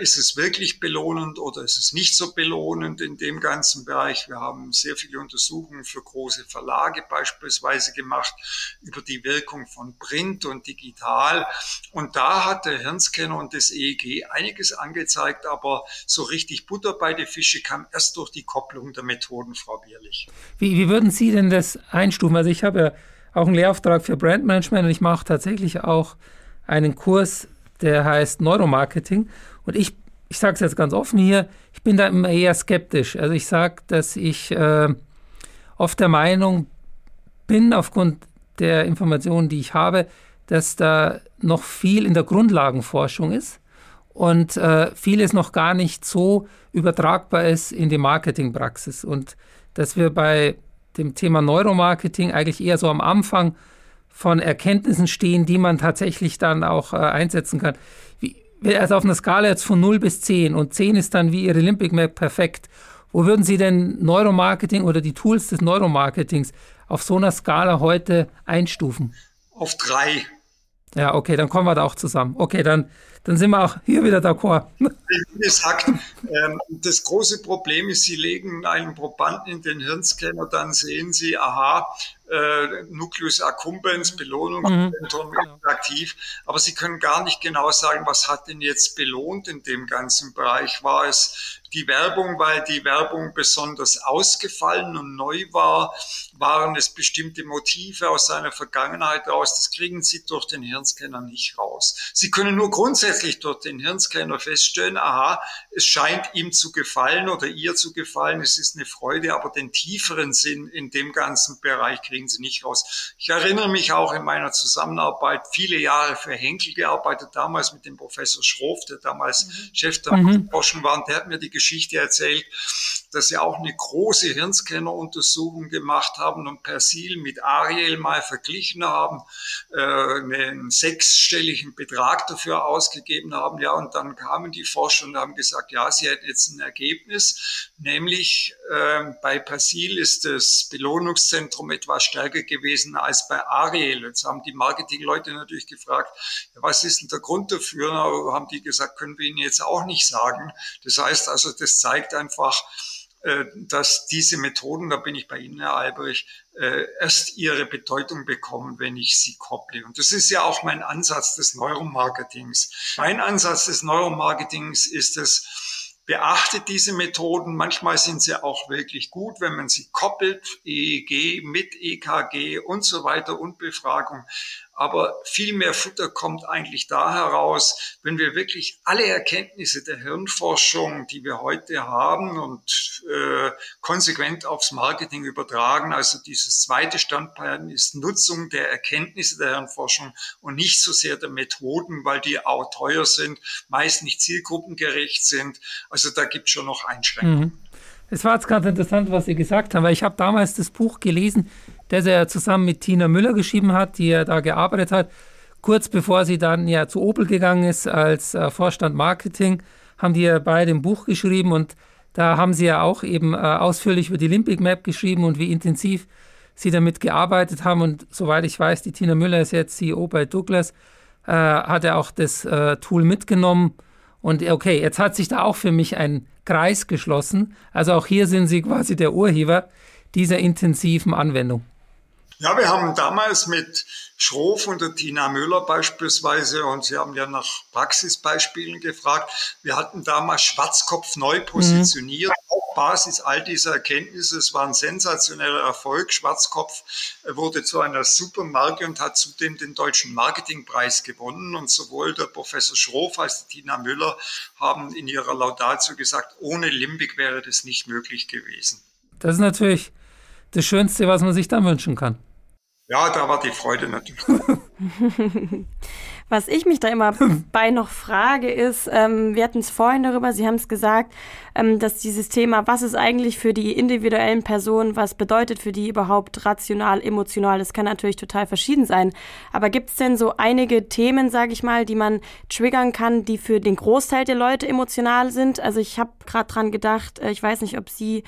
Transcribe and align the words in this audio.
ist 0.00 0.18
es 0.18 0.36
wirklich 0.36 0.78
belohnend 0.78 1.38
oder 1.38 1.62
ist 1.62 1.78
es 1.78 1.92
nicht 1.92 2.16
so 2.16 2.32
belohnend 2.32 3.00
in 3.00 3.16
dem 3.16 3.40
ganzen 3.40 3.84
Bereich. 3.84 4.28
Wir 4.28 4.36
haben 4.36 4.72
sehr 4.72 4.94
viele 4.94 5.18
Untersuchungen 5.18 5.84
für 5.84 6.00
große 6.00 6.44
Verlage 6.44 7.02
beispielsweise 7.10 7.92
gemacht 7.92 8.34
über 8.82 9.02
die 9.02 9.24
Wirkung 9.24 9.66
von 9.66 9.98
Print 9.98 10.44
und 10.44 10.66
Digital 10.66 11.44
und 11.90 12.14
da 12.14 12.44
hat 12.44 12.66
der 12.66 12.78
Hirnscanner 12.78 13.36
und 13.36 13.52
das 13.52 13.72
EEG 13.72 14.26
einiges 14.30 14.72
angezeigt, 14.72 15.44
aber 15.46 15.84
so 16.06 16.22
richtig 16.22 16.66
Butter 16.66 16.92
bei 16.92 17.12
die 17.12 17.26
Fische 17.26 17.60
kam 17.60 17.86
erst 17.92 18.16
durch 18.16 18.30
die 18.30 18.44
Kopplung 18.44 18.92
der 18.92 19.02
Methoden, 19.02 19.56
Frau 19.56 19.78
Bierlich. 19.78 20.28
Wie, 20.58 20.76
wie 20.76 20.88
würden 20.88 21.10
Sie 21.10 21.32
denn 21.32 21.50
das 21.50 21.78
einstufen? 21.90 22.36
Also 22.36 22.50
ich 22.50 22.62
habe 22.62 22.78
ja 22.78 22.92
auch 23.32 23.46
einen 23.46 23.56
Lehrauftrag 23.56 24.04
für 24.04 24.16
Brandmanagement 24.16 24.84
und 24.84 24.90
ich 24.90 25.00
mache 25.00 25.24
tatsächlich 25.24 25.80
auch 25.80 26.16
einen 26.66 26.94
Kurs, 26.94 27.48
der 27.80 28.04
heißt 28.04 28.40
Neuromarketing. 28.40 29.28
Und 29.66 29.76
ich, 29.76 29.94
ich 30.28 30.38
sage 30.38 30.54
es 30.54 30.60
jetzt 30.60 30.76
ganz 30.76 30.92
offen 30.92 31.18
hier, 31.18 31.48
ich 31.72 31.82
bin 31.82 31.96
da 31.96 32.06
immer 32.06 32.28
eher 32.28 32.54
skeptisch. 32.54 33.16
Also 33.16 33.32
ich 33.34 33.46
sage, 33.46 33.76
dass 33.86 34.16
ich 34.16 34.50
äh, 34.50 34.88
oft 35.76 36.00
der 36.00 36.08
Meinung 36.08 36.66
bin, 37.46 37.72
aufgrund 37.72 38.24
der 38.58 38.84
Informationen, 38.84 39.48
die 39.48 39.60
ich 39.60 39.74
habe, 39.74 40.06
dass 40.46 40.76
da 40.76 41.20
noch 41.40 41.62
viel 41.62 42.06
in 42.06 42.14
der 42.14 42.22
Grundlagenforschung 42.22 43.32
ist 43.32 43.60
und 44.12 44.56
äh, 44.56 44.90
vieles 44.94 45.32
noch 45.32 45.52
gar 45.52 45.74
nicht 45.74 46.04
so 46.04 46.46
übertragbar 46.72 47.44
ist 47.44 47.72
in 47.72 47.88
die 47.88 47.98
Marketingpraxis. 47.98 49.04
Und 49.04 49.36
dass 49.74 49.96
wir 49.96 50.10
bei 50.10 50.56
dem 50.96 51.14
Thema 51.14 51.42
Neuromarketing 51.42 52.32
eigentlich 52.32 52.62
eher 52.62 52.78
so 52.78 52.88
am 52.88 53.00
Anfang 53.00 53.56
von 54.08 54.38
Erkenntnissen 54.38 55.08
stehen, 55.08 55.44
die 55.44 55.58
man 55.58 55.78
tatsächlich 55.78 56.38
dann 56.38 56.62
auch 56.62 56.92
äh, 56.92 56.98
einsetzen 56.98 57.60
kann. 57.60 57.74
Also 58.64 58.96
auf 58.96 59.04
einer 59.04 59.14
Skala 59.14 59.48
jetzt 59.48 59.64
von 59.64 59.80
0 59.80 59.98
bis 59.98 60.20
10 60.22 60.54
und 60.54 60.72
10 60.72 60.96
ist 60.96 61.14
dann 61.14 61.32
wie 61.32 61.44
Ihre 61.44 61.58
Olympic 61.58 61.94
Map 61.94 62.14
perfekt. 62.14 62.68
Wo 63.12 63.26
würden 63.26 63.44
Sie 63.44 63.58
denn 63.58 64.02
Neuromarketing 64.02 64.82
oder 64.82 65.00
die 65.00 65.12
Tools 65.12 65.48
des 65.48 65.60
Neuromarketings 65.60 66.52
auf 66.88 67.02
so 67.02 67.16
einer 67.16 67.30
Skala 67.30 67.80
heute 67.80 68.28
einstufen? 68.44 69.14
Auf 69.52 69.76
drei. 69.76 70.24
Ja, 70.96 71.14
okay, 71.14 71.36
dann 71.36 71.48
kommen 71.48 71.66
wir 71.66 71.74
da 71.74 71.82
auch 71.82 71.94
zusammen. 71.94 72.34
Okay, 72.38 72.62
dann 72.62 72.90
dann 73.24 73.38
sind 73.38 73.50
wir 73.50 73.64
auch 73.64 73.76
hier 73.86 74.04
wieder 74.04 74.18
d'accord. 74.18 74.66
Wie 74.78 75.38
gesagt, 75.38 75.88
ähm, 75.88 76.60
das 76.68 77.02
große 77.02 77.42
Problem 77.42 77.88
ist, 77.88 78.02
Sie 78.02 78.16
legen 78.16 78.66
einen 78.66 78.94
Probanden 78.94 79.52
in 79.52 79.62
den 79.62 79.80
Hirnscanner, 79.80 80.46
dann 80.46 80.72
sehen 80.72 81.12
Sie, 81.12 81.38
aha, 81.38 81.86
äh, 82.30 82.84
Nucleus 82.90 83.40
accumbens, 83.40 84.16
Belohnungszentrum 84.16 85.28
mhm. 85.30 85.60
aktiv, 85.64 86.16
aber 86.46 86.58
Sie 86.58 86.74
können 86.74 86.98
gar 86.98 87.22
nicht 87.22 87.40
genau 87.40 87.70
sagen, 87.70 88.06
was 88.06 88.28
hat 88.28 88.48
denn 88.48 88.60
jetzt 88.60 88.96
belohnt 88.96 89.48
in 89.48 89.62
dem 89.62 89.86
ganzen 89.86 90.32
Bereich? 90.32 90.82
War 90.82 91.06
es 91.06 91.60
die 91.74 91.86
Werbung, 91.86 92.38
weil 92.38 92.64
die 92.64 92.84
Werbung 92.84 93.34
besonders 93.34 93.98
ausgefallen 93.98 94.96
und 94.96 95.16
neu 95.16 95.44
war? 95.52 95.94
Waren 96.34 96.76
es 96.76 96.88
bestimmte 96.88 97.44
Motive 97.44 98.08
aus 98.08 98.26
seiner 98.26 98.52
Vergangenheit 98.52 99.26
raus? 99.28 99.54
Das 99.56 99.70
kriegen 99.70 100.02
Sie 100.02 100.24
durch 100.24 100.46
den 100.46 100.62
Hirnscanner 100.62 101.20
nicht 101.20 101.58
raus. 101.58 101.94
Sie 102.14 102.30
können 102.30 102.54
nur 102.54 102.70
grundsätzlich 102.70 103.13
durch 103.22 103.60
den 103.60 103.78
Hirnscanner 103.78 104.38
feststellen, 104.38 104.96
aha, 104.96 105.42
es 105.70 105.84
scheint 105.84 106.28
ihm 106.34 106.52
zu 106.52 106.72
gefallen 106.72 107.28
oder 107.28 107.46
ihr 107.46 107.74
zu 107.74 107.92
gefallen, 107.92 108.40
es 108.40 108.58
ist 108.58 108.76
eine 108.76 108.86
Freude, 108.86 109.34
aber 109.34 109.50
den 109.50 109.72
tieferen 109.72 110.32
Sinn 110.32 110.68
in 110.68 110.90
dem 110.90 111.12
ganzen 111.12 111.60
Bereich 111.60 112.02
kriegen 112.02 112.28
Sie 112.28 112.40
nicht 112.40 112.64
raus. 112.64 113.14
Ich 113.18 113.28
erinnere 113.28 113.68
mich 113.68 113.92
auch 113.92 114.12
in 114.12 114.22
meiner 114.22 114.52
Zusammenarbeit 114.52 115.42
viele 115.52 115.76
Jahre 115.76 116.16
für 116.16 116.34
Henkel 116.34 116.74
gearbeitet, 116.74 117.30
damals 117.34 117.72
mit 117.72 117.84
dem 117.84 117.96
Professor 117.96 118.42
Schroff, 118.42 118.84
der 118.88 118.98
damals 118.98 119.46
mhm. 119.46 119.74
Chef 119.74 120.02
der 120.02 120.16
mhm. 120.16 120.48
Forschung 120.50 120.82
war, 120.82 120.98
und 120.98 121.08
der 121.08 121.16
hat 121.16 121.28
mir 121.28 121.38
die 121.38 121.50
Geschichte 121.50 121.98
erzählt, 121.98 122.44
dass 123.14 123.28
sie 123.28 123.38
auch 123.38 123.58
eine 123.58 123.74
große 123.74 124.28
Hirnscanner-Untersuchung 124.28 125.68
gemacht 125.68 126.18
haben 126.18 126.46
und 126.46 126.62
Persil 126.62 127.16
mit 127.18 127.42
Ariel 127.42 127.96
mal 127.96 128.22
verglichen 128.22 128.84
haben, 128.84 129.22
äh, 129.72 129.80
einen 129.80 130.70
sechsstelligen 130.70 131.74
Betrag 131.74 132.26
dafür 132.26 132.64
ausgegeben 132.64 133.34
haben. 133.34 133.60
Ja, 133.60 133.72
und 133.72 133.94
dann 133.94 134.16
kamen 134.16 134.52
die 134.52 134.64
Forscher 134.64 135.06
und 135.06 135.16
haben 135.16 135.34
gesagt, 135.34 135.72
ja, 135.72 135.90
sie 135.90 136.08
hätten 136.08 136.26
jetzt 136.26 136.48
ein 136.48 136.60
Ergebnis, 136.60 137.70
nämlich 137.78 138.54
äh, 138.70 139.12
bei 139.22 139.38
Persil 139.38 139.98
ist 139.98 140.24
das 140.24 140.68
Belohnungszentrum 140.70 141.70
etwas 141.70 142.04
stärker 142.04 142.42
gewesen 142.42 142.96
als 142.96 143.28
bei 143.28 143.44
Ariel. 143.46 144.02
Jetzt 144.02 144.24
haben 144.24 144.42
die 144.42 144.52
Marketingleute 144.52 145.32
natürlich 145.32 145.66
gefragt, 145.66 146.10
ja, 146.54 146.62
was 146.62 146.84
ist 146.84 147.00
denn 147.00 147.08
der 147.08 147.20
Grund 147.20 147.52
dafür? 147.52 147.92
Aber 147.92 148.32
haben 148.32 148.48
die 148.48 148.62
gesagt, 148.62 148.98
können 148.98 149.18
wir 149.18 149.26
Ihnen 149.26 149.38
jetzt 149.38 149.62
auch 149.62 149.84
nicht 149.86 150.06
sagen. 150.06 150.52
Das 150.82 150.98
heißt 150.98 151.28
also, 151.28 151.52
das 151.52 151.78
zeigt 151.78 152.14
einfach, 152.14 152.54
dass 153.68 154.06
diese 154.06 154.36
Methoden, 154.36 154.90
da 154.90 154.96
bin 154.96 155.14
ich 155.14 155.28
bei 155.28 155.38
Ihnen, 155.38 155.60
Herr 155.60 155.76
Albrich, 155.76 156.26
äh, 156.56 156.86
erst 157.00 157.36
ihre 157.36 157.66
Bedeutung 157.66 158.24
bekommen, 158.24 158.78
wenn 158.78 158.96
ich 158.96 159.18
sie 159.18 159.36
kopple. 159.38 159.84
Und 159.84 159.98
das 159.98 160.12
ist 160.12 160.30
ja 160.30 160.42
auch 160.42 160.62
mein 160.62 160.82
Ansatz 160.82 161.34
des 161.34 161.54
Neuromarketings. 161.54 162.94
Mein 162.96 163.20
Ansatz 163.20 163.66
des 163.66 163.82
Neuromarketings 163.82 164.86
ist 164.86 165.16
es, 165.16 165.63
beachtet 166.06 166.68
diese 166.68 166.92
Methoden. 166.92 167.56
Manchmal 167.56 167.98
sind 167.98 168.22
sie 168.22 168.42
auch 168.42 168.68
wirklich 168.68 169.10
gut, 169.10 169.40
wenn 169.40 169.54
man 169.54 169.68
sie 169.68 169.88
koppelt, 169.92 170.46
EEG 170.64 171.44
mit 171.44 171.74
EKG 171.74 172.58
und 172.58 172.84
so 172.84 173.04
weiter 173.04 173.40
und 173.40 173.58
Befragung. 173.58 174.24
Aber 174.76 175.14
viel 175.24 175.52
mehr 175.52 175.72
Futter 175.72 176.08
kommt 176.08 176.48
eigentlich 176.48 176.88
da 176.88 177.14
heraus, 177.14 177.96
wenn 178.02 178.18
wir 178.18 178.34
wirklich 178.34 178.80
alle 178.84 179.04
Erkenntnisse 179.06 179.84
der 179.84 179.98
Hirnforschung, 179.98 181.06
die 181.06 181.22
wir 181.22 181.40
heute 181.40 181.86
haben 181.86 182.38
und 182.38 183.02
äh, 183.08 183.50
konsequent 183.80 184.46
aufs 184.46 184.72
Marketing 184.72 185.22
übertragen. 185.22 185.92
Also 185.92 186.18
dieses 186.18 186.60
zweite 186.60 186.98
Standbein 186.98 187.70
ist 187.70 187.94
Nutzung 187.94 188.50
der 188.50 188.68
Erkenntnisse 188.68 189.38
der 189.38 189.50
Hirnforschung 189.50 190.12
und 190.40 190.56
nicht 190.56 190.82
so 190.82 190.92
sehr 190.92 191.16
der 191.16 191.30
Methoden, 191.30 192.04
weil 192.04 192.20
die 192.20 192.44
auch 192.44 192.68
teuer 192.70 193.06
sind, 193.06 193.38
meist 193.68 194.02
nicht 194.02 194.20
zielgruppengerecht 194.20 195.24
sind. 195.24 195.60
Also 195.94 196.10
da 196.10 196.24
gibt 196.24 196.48
es 196.48 196.50
schon 196.50 196.66
noch 196.66 196.88
Einschränkungen. 196.88 197.38
Mhm. 197.38 197.52
Es 198.10 198.24
war 198.24 198.34
jetzt 198.34 198.48
ganz 198.48 198.66
interessant, 198.66 199.12
was 199.12 199.26
Sie 199.26 199.36
gesagt 199.36 199.74
haben, 199.76 199.84
weil 199.84 199.92
ich 199.92 200.02
habe 200.02 200.16
damals 200.18 200.54
das 200.54 200.70
Buch 200.70 200.98
gelesen, 200.98 201.48
das 201.86 202.04
er 202.04 202.26
zusammen 202.26 202.64
mit 202.64 202.80
Tina 202.80 203.06
Müller 203.06 203.32
geschrieben 203.32 203.72
hat, 203.72 203.98
die 203.98 204.08
er 204.08 204.24
da 204.24 204.40
gearbeitet 204.40 204.90
hat. 204.90 205.12
Kurz 205.60 205.88
bevor 205.88 206.24
sie 206.24 206.36
dann 206.36 206.66
ja 206.66 206.88
zu 206.88 207.00
Opel 207.00 207.26
gegangen 207.26 207.62
ist 207.62 207.86
als 207.86 208.34
äh, 208.34 208.50
Vorstand 208.50 208.96
Marketing, 208.96 209.62
haben 209.96 210.14
die 210.14 210.22
ja 210.22 210.40
beide 210.40 210.72
ein 210.72 210.82
Buch 210.82 211.06
geschrieben 211.06 211.52
und 211.52 211.76
da 212.12 212.36
haben 212.36 212.54
sie 212.54 212.66
ja 212.66 212.82
auch 212.82 213.04
eben 213.04 213.32
äh, 213.32 213.36
ausführlich 213.36 214.08
über 214.08 214.18
die 214.18 214.26
Olympic 214.26 214.60
Map 214.60 214.82
geschrieben 214.82 215.22
und 215.22 215.38
wie 215.38 215.52
intensiv 215.52 216.08
sie 216.56 216.72
damit 216.72 216.98
gearbeitet 216.98 217.62
haben. 217.62 217.82
Und 217.82 218.04
soweit 218.10 218.44
ich 218.44 218.58
weiß, 218.58 218.82
die 218.82 218.90
Tina 218.90 219.14
Müller 219.14 219.40
ist 219.40 219.52
jetzt 219.52 219.76
CEO 219.76 220.08
bei 220.08 220.24
Douglas, 220.24 220.72
äh, 221.24 221.32
hat 221.32 221.84
er 221.84 221.98
auch 221.98 222.10
das 222.10 222.44
äh, 222.44 222.78
Tool 222.78 223.04
mitgenommen. 223.04 223.74
Und 224.24 224.42
okay, 224.42 224.80
jetzt 224.80 224.98
hat 224.98 225.14
sich 225.14 225.28
da 225.28 225.42
auch 225.42 225.54
für 225.54 225.70
mich 225.70 225.98
ein 225.98 226.24
Kreis 226.46 226.86
geschlossen. 226.86 227.54
Also 227.72 227.92
auch 227.92 228.06
hier 228.06 228.26
sind 228.26 228.46
sie 228.46 228.62
quasi 228.62 228.96
der 228.96 229.12
Urheber 229.12 229.68
dieser 230.14 230.38
intensiven 230.38 231.12
Anwendung. 231.12 231.62
Ja, 232.38 232.56
wir 232.56 232.68
haben 232.68 232.94
damals 232.94 233.46
mit 233.46 233.84
Schroff 234.16 234.66
und 234.66 234.80
der 234.80 234.94
Tina 234.94 235.28
Müller 235.28 235.62
beispielsweise, 235.62 236.64
und 236.64 236.84
Sie 236.84 236.96
haben 236.96 237.14
ja 237.14 237.26
nach 237.26 237.46
Praxisbeispielen 237.72 238.80
gefragt, 238.80 239.58
wir 239.62 239.76
hatten 239.76 240.04
damals 240.04 240.42
Schwarzkopf 240.42 241.16
neu 241.16 241.40
mhm. 241.40 241.46
positioniert. 241.46 242.30
Mhm. 242.30 242.44
Auf 242.48 242.74
Basis 242.74 243.20
all 243.20 243.42
dieser 243.42 243.74
Erkenntnisse, 243.74 244.38
es 244.38 244.52
war 244.52 244.66
ein 244.66 244.74
sensationeller 244.74 245.60
Erfolg. 245.60 246.12
Schwarzkopf 246.12 246.82
wurde 247.28 247.62
zu 247.62 247.80
einer 247.80 248.02
Supermarke 248.04 248.84
und 248.84 249.00
hat 249.00 249.16
zudem 249.16 249.56
den 249.56 249.74
Deutschen 249.74 250.12
Marketingpreis 250.14 251.02
gewonnen. 251.04 251.54
Und 251.54 251.70
sowohl 251.70 252.14
der 252.14 252.24
Professor 252.24 252.76
Schroff 252.76 253.18
als 253.18 253.46
die 253.46 253.60
Tina 253.60 253.78
Müller 253.78 254.16
haben 254.58 254.94
in 254.94 255.06
ihrer 255.06 255.34
Laudatio 255.34 255.94
gesagt, 255.96 256.36
ohne 256.40 256.68
Limbic 256.68 257.16
wäre 257.16 257.42
das 257.42 257.64
nicht 257.64 257.86
möglich 257.86 258.26
gewesen. 258.26 258.82
Das 259.20 259.34
ist 259.34 259.40
natürlich 259.40 259.92
das 260.56 260.64
Schönste, 260.64 261.08
was 261.08 261.22
man 261.22 261.32
sich 261.32 261.48
da 261.48 261.62
wünschen 261.62 261.96
kann. 261.96 262.18
Ja, 262.88 263.10
da 263.10 263.28
war 263.28 263.40
die 263.40 263.50
Freude 263.50 263.88
natürlich. 263.88 264.24
Was 266.30 266.48
ich 266.48 266.64
mich 266.64 266.80
da 266.80 266.88
immer 266.88 267.12
bei 267.52 267.70
noch 267.70 267.90
frage, 267.90 268.50
ist, 268.50 268.88
ähm, 268.90 269.34
wir 269.34 269.44
hatten 269.44 269.58
es 269.58 269.68
vorhin 269.68 270.02
darüber, 270.02 270.32
Sie 270.32 270.46
haben 270.46 270.54
es 270.54 270.68
gesagt, 270.68 271.12
ähm, 271.54 271.78
dass 271.78 271.98
dieses 271.98 272.30
Thema, 272.30 272.66
was 272.66 272.80
ist 272.80 272.94
eigentlich 272.94 273.38
für 273.38 273.52
die 273.52 273.72
individuellen 273.72 274.42
Personen, 274.42 274.96
was 274.96 275.14
bedeutet 275.14 275.58
für 275.58 275.70
die 275.70 275.88
überhaupt 275.88 276.46
rational, 276.46 277.02
emotional, 277.02 277.58
das 277.58 277.74
kann 277.74 277.84
natürlich 277.84 278.16
total 278.16 278.46
verschieden 278.46 278.86
sein. 278.86 279.12
Aber 279.52 279.68
gibt 279.68 279.90
es 279.90 279.96
denn 279.96 280.16
so 280.16 280.36
einige 280.38 280.88
Themen, 280.88 281.28
sage 281.28 281.52
ich 281.52 281.62
mal, 281.62 281.84
die 281.84 281.94
man 281.94 282.20
triggern 282.48 282.92
kann, 282.92 283.26
die 283.26 283.36
für 283.36 283.60
den 283.60 283.76
Großteil 283.76 284.24
der 284.24 284.34
Leute 284.34 284.66
emotional 284.66 285.30
sind? 285.30 285.60
Also 285.60 285.78
ich 285.78 285.98
habe 285.98 286.12
gerade 286.24 286.52
dran 286.52 286.72
gedacht, 286.72 287.18
äh, 287.18 287.30
ich 287.30 287.42
weiß 287.42 287.60
nicht, 287.60 287.76
ob 287.76 287.90
Sie 287.90 288.24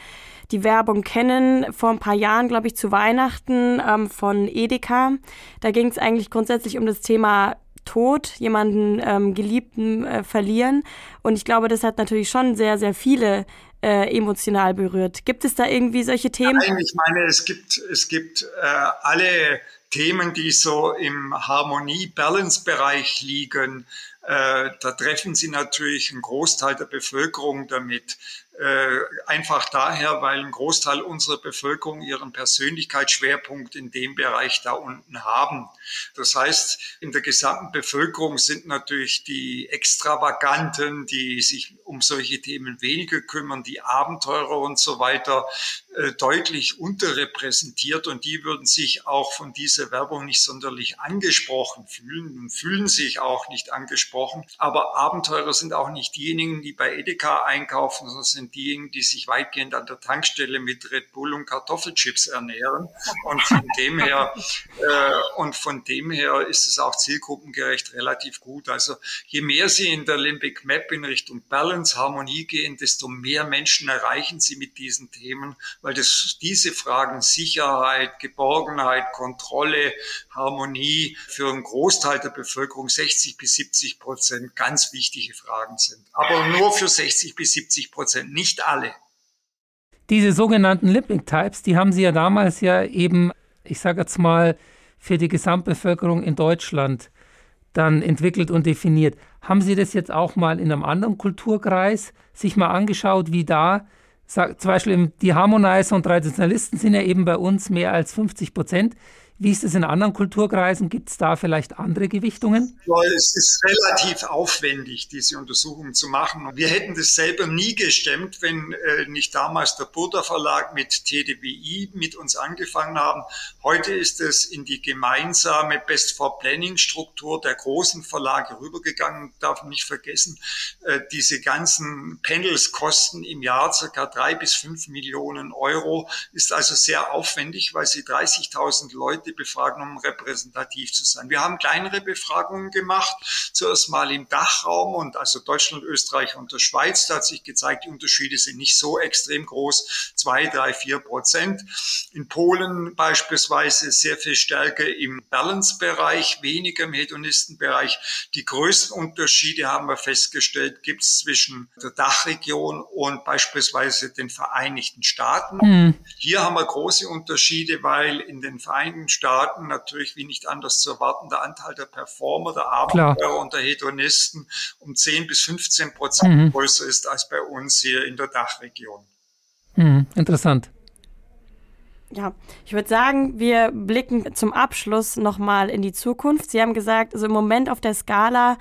die 0.51 0.65
Werbung 0.65 1.03
kennen. 1.03 1.73
Vor 1.73 1.91
ein 1.91 1.99
paar 1.99 2.15
Jahren, 2.15 2.49
glaube 2.49 2.67
ich, 2.67 2.77
zu 2.77 2.91
Weihnachten 2.93 3.81
ähm, 3.87 4.09
von 4.11 4.49
Edeka. 4.49 5.13
Da 5.61 5.71
ging 5.71 5.89
es 5.89 5.99
eigentlich 5.99 6.31
grundsätzlich 6.31 6.79
um 6.79 6.87
das 6.87 7.01
Thema 7.01 7.57
Tod, 7.85 8.35
jemanden 8.39 9.01
ähm, 9.05 9.35
Geliebten 9.35 10.05
äh, 10.05 10.25
verlieren. 10.25 10.83
Und 11.23 11.37
ich 11.37 11.45
glaube, 11.45 11.69
das 11.69 11.83
hat 11.83 11.99
natürlich 11.99 12.29
schon 12.29 12.57
sehr, 12.57 12.79
sehr 12.79 12.95
viele 12.95 13.47
äh, 13.83 14.15
emotional 14.17 14.75
berührt. 14.75 15.25
Gibt 15.25 15.45
es 15.45 15.55
da 15.55 15.67
irgendwie 15.67 16.03
solche 16.03 16.31
Themen? 16.31 16.59
Nein, 16.59 16.79
ich 16.79 16.95
meine, 16.95 17.27
es 17.27 17.45
gibt, 17.45 17.79
es 17.79 18.09
gibt 18.09 18.43
äh, 18.43 18.67
alle 19.03 19.61
Themen, 19.91 20.35
die 20.35 20.51
so 20.51 20.93
im 20.93 21.33
Harmonie-Balance-Bereich 21.35 23.23
liegen. 23.23 23.87
Äh, 24.23 24.71
da 24.81 24.93
treffen 24.93 25.35
Sie 25.35 25.49
natürlich 25.49 26.11
einen 26.11 26.23
Großteil 26.23 26.75
der 26.75 26.87
Bevölkerung 26.87 27.69
damit. 27.69 28.19
Äh, 28.59 29.01
einfach 29.27 29.69
daher, 29.69 30.23
weil 30.23 30.41
ein 30.41 30.51
Großteil 30.51 31.03
unserer 31.03 31.39
Bevölkerung 31.39 32.01
ihren 32.01 32.33
Persönlichkeitsschwerpunkt 32.33 33.77
in 33.77 33.91
dem 33.91 34.15
Bereich 34.15 34.63
da 34.63 34.73
unten 34.73 35.25
haben. 35.25 35.69
Das 36.15 36.35
heißt, 36.35 36.99
in 37.01 37.13
der 37.13 37.21
gesamten 37.21 37.73
Bevölkerung 37.73 38.39
sind 38.39 38.67
natürlich 38.67 39.25
die 39.25 39.69
Extravaganten, 39.69 41.07
die 41.07 41.41
sich 41.43 41.75
um 41.85 42.01
solche 42.01 42.41
Themen 42.41 42.81
weniger 42.81 43.21
kümmern, 43.21 43.63
die 43.63 43.81
Abenteurer 43.81 44.59
und 44.59 44.79
so 44.79 44.99
weiter, 44.99 45.47
äh, 45.97 46.13
deutlich 46.13 46.79
unterrepräsentiert 46.79 48.07
und 48.07 48.25
die 48.25 48.45
würden 48.45 48.67
sich 48.67 49.07
auch 49.07 49.33
von 49.33 49.53
dieser 49.53 49.91
Werbung 49.91 50.27
nicht 50.27 50.43
sonderlich 50.43 51.01
angesprochen 51.01 51.87
fühlen 51.87 52.39
und 52.39 52.51
fühlen 52.51 52.89
sich 52.89 53.19
auch 53.19 53.49
nicht 53.49 53.73
angesprochen. 53.73 54.45
Aber 54.59 54.97
Abenteurer 54.97 55.55
sind 55.55 55.73
auch 55.73 55.91
nicht 55.91 56.17
diejenigen, 56.17 56.63
die 56.63 56.73
bei 56.73 56.97
Edeka 56.97 57.45
einkaufen, 57.45 58.09
sondern 58.09 58.25
sind 58.25 58.55
diejenigen, 58.55 58.91
die 58.91 59.03
sich 59.03 59.27
weitgehend 59.29 59.75
an 59.75 59.87
der 59.87 60.01
Tankstelle 60.01 60.61
mit 60.61 60.91
Red 60.91 61.13
Bull 61.13 61.33
und 61.35 61.47
Kartoffelchips 61.47 62.27
ernähren. 62.27 62.89
Und 63.25 63.43
von 63.43 63.63
dem 63.79 63.99
her, 63.99 64.35
äh, 64.81 65.41
und 65.41 65.57
von 65.57 65.76
dem 65.85 66.11
her 66.11 66.47
ist 66.49 66.67
es 66.67 66.79
auch 66.79 66.97
zielgruppengerecht 66.97 67.95
relativ 67.95 68.41
gut. 68.41 68.69
Also 68.69 68.97
je 69.27 69.41
mehr 69.41 69.69
Sie 69.69 69.89
in 69.89 70.05
der 70.05 70.17
Limbic 70.17 70.65
Map 70.65 70.91
in 70.93 71.05
Richtung 71.05 71.43
Balance, 71.49 71.97
Harmonie 71.97 72.47
gehen, 72.47 72.77
desto 72.77 73.09
mehr 73.09 73.45
Menschen 73.45 73.89
erreichen 73.89 74.41
Sie 74.41 74.57
mit 74.57 74.79
diesen 74.79 75.11
Themen, 75.11 75.57
weil 75.83 75.95
das, 75.95 76.39
diese 76.41 76.73
Fragen 76.73 77.21
Sicherheit, 77.23 78.19
Geborgenheit, 78.21 79.13
Kontrolle, 79.13 79.93
Harmonie 80.31 81.17
für 81.29 81.51
einen 81.51 81.63
Großteil 81.63 82.21
der 82.21 82.31
Bevölkerung 82.31 82.89
60 82.89 83.37
bis 83.37 83.55
70 83.55 83.99
Prozent 83.99 84.57
ganz 84.57 84.93
wichtige 84.93 85.35
Fragen 85.35 85.79
sind. 85.79 86.05
Aber 86.13 86.49
nur 86.49 86.73
für 86.73 86.89
60 86.89 87.35
bis 87.35 87.53
70 87.53 87.91
Prozent 87.91 88.33
nicht 88.33 88.67
alle. 88.67 88.95
Diese 90.11 90.33
sogenannten 90.33 90.87
Limping 90.87 91.27
Types, 91.27 91.63
die 91.63 91.77
haben 91.77 91.93
Sie 91.93 92.03
ja 92.03 92.13
damals 92.13 92.61
ja 92.61 92.85
eben, 92.85 93.33
ich 93.65 93.81
sage 93.81 94.01
jetzt 94.01 94.19
mal, 94.19 94.57
für 94.99 95.19
die 95.19 95.29
Gesamtbevölkerung 95.29 96.23
in 96.23 96.37
Deutschland 96.37 97.11
dann 97.73 98.03
entwickelt 98.03 98.51
und 98.51 98.67
definiert. 98.67 99.17
Haben 99.43 99.61
Sie 99.61 99.75
das 99.75 99.93
jetzt 99.93 100.11
auch 100.11 100.35
mal 100.35 100.59
in 100.59 100.73
einem 100.73 100.83
anderen 100.83 101.19
Kulturkreis 101.19 102.13
sich 102.33 102.57
mal 102.57 102.69
angeschaut, 102.69 103.33
wie 103.33 103.45
da, 103.45 103.87
zum 104.27 104.55
Beispiel 104.65 105.13
die 105.23 105.35
Harmonizer 105.35 105.95
und 105.95 106.03
Traditionalisten 106.03 106.79
sind 106.79 106.95
ja 106.95 107.03
eben 107.03 107.25
bei 107.25 107.37
uns 107.37 107.71
mehr 107.71 107.93
als 107.93 108.13
50 108.13 108.55
Prozent. 108.55 108.97
Wie 109.39 109.51
ist 109.51 109.65
es 109.65 109.75
in 109.75 109.85
anderen 109.85 110.15
Kulturkreisen? 110.15 110.89
Gibt 110.89 111.11
es 111.11 111.19
da 111.19 111.37
vielleicht 111.37 111.79
andere 111.79 112.09
Gewichtungen? 112.09 112.81
es 113.17 113.37
ist 113.37 113.61
relativ 113.65 114.23
aufwendig, 114.23 115.09
diese 115.09 115.37
Untersuchung 115.37 115.93
zu 115.93 116.09
machen. 116.09 116.51
Wir 116.55 116.69
hätten 116.69 116.95
das 116.95 117.15
selber 117.15 117.47
nie 117.47 117.75
gestemmt, 117.75 118.41
wenn 118.41 118.73
äh, 118.73 119.07
nicht 119.09 119.35
damals 119.35 119.77
der 119.77 119.85
Burda 119.85 120.23
Verlag 120.23 120.73
mit 120.75 121.05
TDBI 121.05 121.91
mit 121.93 122.15
uns 122.15 122.37
angefangen 122.37 122.99
haben. 122.99 123.25
Heute 123.63 123.95
ist 123.95 124.23
es 124.23 124.47
in 124.47 124.65
die 124.65 124.81
gemeinsame 124.81 125.83
Best 125.87 126.17
for 126.17 126.39
Planning 126.39 126.79
Struktur 126.79 127.39
der 127.39 127.57
großen 127.57 128.05
Verlage 128.05 128.59
rübergegangen. 128.59 129.35
Darf 129.41 129.63
nicht 129.65 129.85
vergessen, 129.85 130.39
äh, 130.85 131.01
diese 131.13 131.43
ganzen 131.43 132.21
Panels 132.23 132.73
kosten 132.73 133.23
im 133.23 133.43
Jahr 133.43 133.71
circa 133.75 134.07
drei 134.07 134.35
bis 134.35 134.55
fünf 134.55 134.89
Millionen 134.89 135.53
Euro. 135.53 136.09
Ist 136.33 136.55
also 136.55 136.75
sehr 136.75 137.13
aufwendig, 137.13 137.75
weil 137.75 137.85
sie 137.85 138.03
30.000 138.03 138.95
Leute 138.95 139.26
Leute 139.27 139.33
befragen, 139.33 139.83
um 139.83 139.99
repräsentativ 139.99 140.93
zu 140.93 141.05
sein. 141.05 141.29
Wir 141.31 141.41
haben 141.41 141.59
kleinere 141.59 142.01
Befragungen 142.01 142.71
gemacht, 142.71 143.17
zuerst 143.53 143.89
mal 143.89 144.13
im 144.13 144.29
Dachraum 144.29 144.95
und 144.95 145.17
also 145.17 145.41
Deutschland, 145.41 145.83
Österreich 145.85 146.37
und 146.37 146.53
der 146.53 146.59
Schweiz. 146.59 147.07
Da 147.07 147.17
hat 147.17 147.27
sich 147.27 147.43
gezeigt, 147.43 147.85
die 147.85 147.89
Unterschiede 147.89 148.39
sind 148.39 148.59
nicht 148.59 148.79
so 148.79 148.99
extrem 148.99 149.47
groß, 149.47 150.13
zwei, 150.15 150.47
drei, 150.47 150.73
vier 150.73 151.01
Prozent. 151.01 151.63
In 152.13 152.29
Polen 152.29 152.95
beispielsweise 152.95 153.91
sehr 153.91 154.17
viel 154.17 154.37
stärker 154.37 154.87
im 154.87 155.23
Balance-Bereich, 155.31 156.43
weniger 156.43 156.85
im 156.85 156.93
Hedonistenbereich. 156.93 157.99
Die 158.35 158.45
größten 158.45 158.97
Unterschiede 158.97 159.67
haben 159.67 159.89
wir 159.89 159.97
festgestellt, 159.97 160.83
gibt 160.83 161.03
es 161.03 161.19
zwischen 161.19 161.69
der 161.83 161.91
Dachregion 161.91 162.83
und 162.83 163.25
beispielsweise 163.25 164.13
den 164.13 164.31
Vereinigten 164.31 165.03
Staaten. 165.03 165.57
Mhm. 165.57 165.95
Hier 166.19 166.43
haben 166.43 166.55
wir 166.55 166.65
große 166.65 167.09
Unterschiede, 167.09 167.83
weil 167.83 168.21
in 168.21 168.41
den 168.41 168.59
Vereinigten 168.59 169.09
Staaten 169.17 169.67
natürlich 169.67 170.17
wie 170.17 170.25
nicht 170.25 170.49
anders 170.49 170.81
zu 170.81 170.91
erwarten 170.93 171.29
der 171.29 171.43
Anteil 171.43 171.75
der 171.75 171.87
Performer, 171.87 172.53
der 172.53 172.67
Abenteurer 172.67 173.41
und 173.41 173.53
der 173.53 173.61
Hedonisten 173.61 174.47
um 174.79 174.95
10 174.95 175.27
bis 175.27 175.43
15 175.43 175.95
Prozent 175.95 176.35
mhm. 176.35 176.53
größer 176.53 176.87
ist 176.87 177.09
als 177.09 177.29
bei 177.29 177.41
uns 177.41 177.81
hier 177.81 178.05
in 178.05 178.17
der 178.17 178.29
Dachregion. 178.29 179.07
Mhm, 179.77 180.07
interessant. 180.15 180.71
Ja, 182.11 182.35
ich 182.65 182.73
würde 182.73 182.89
sagen, 182.89 183.39
wir 183.39 183.73
blicken 183.73 184.35
zum 184.35 184.53
Abschluss 184.53 185.17
nochmal 185.17 185.71
in 185.71 185.83
die 185.83 185.93
Zukunft. 185.93 186.51
Sie 186.51 186.61
haben 186.61 186.73
gesagt, 186.73 187.15
also 187.15 187.27
im 187.27 187.33
Moment 187.33 187.69
auf 187.69 187.81
der 187.81 187.95
Skala 187.95 188.59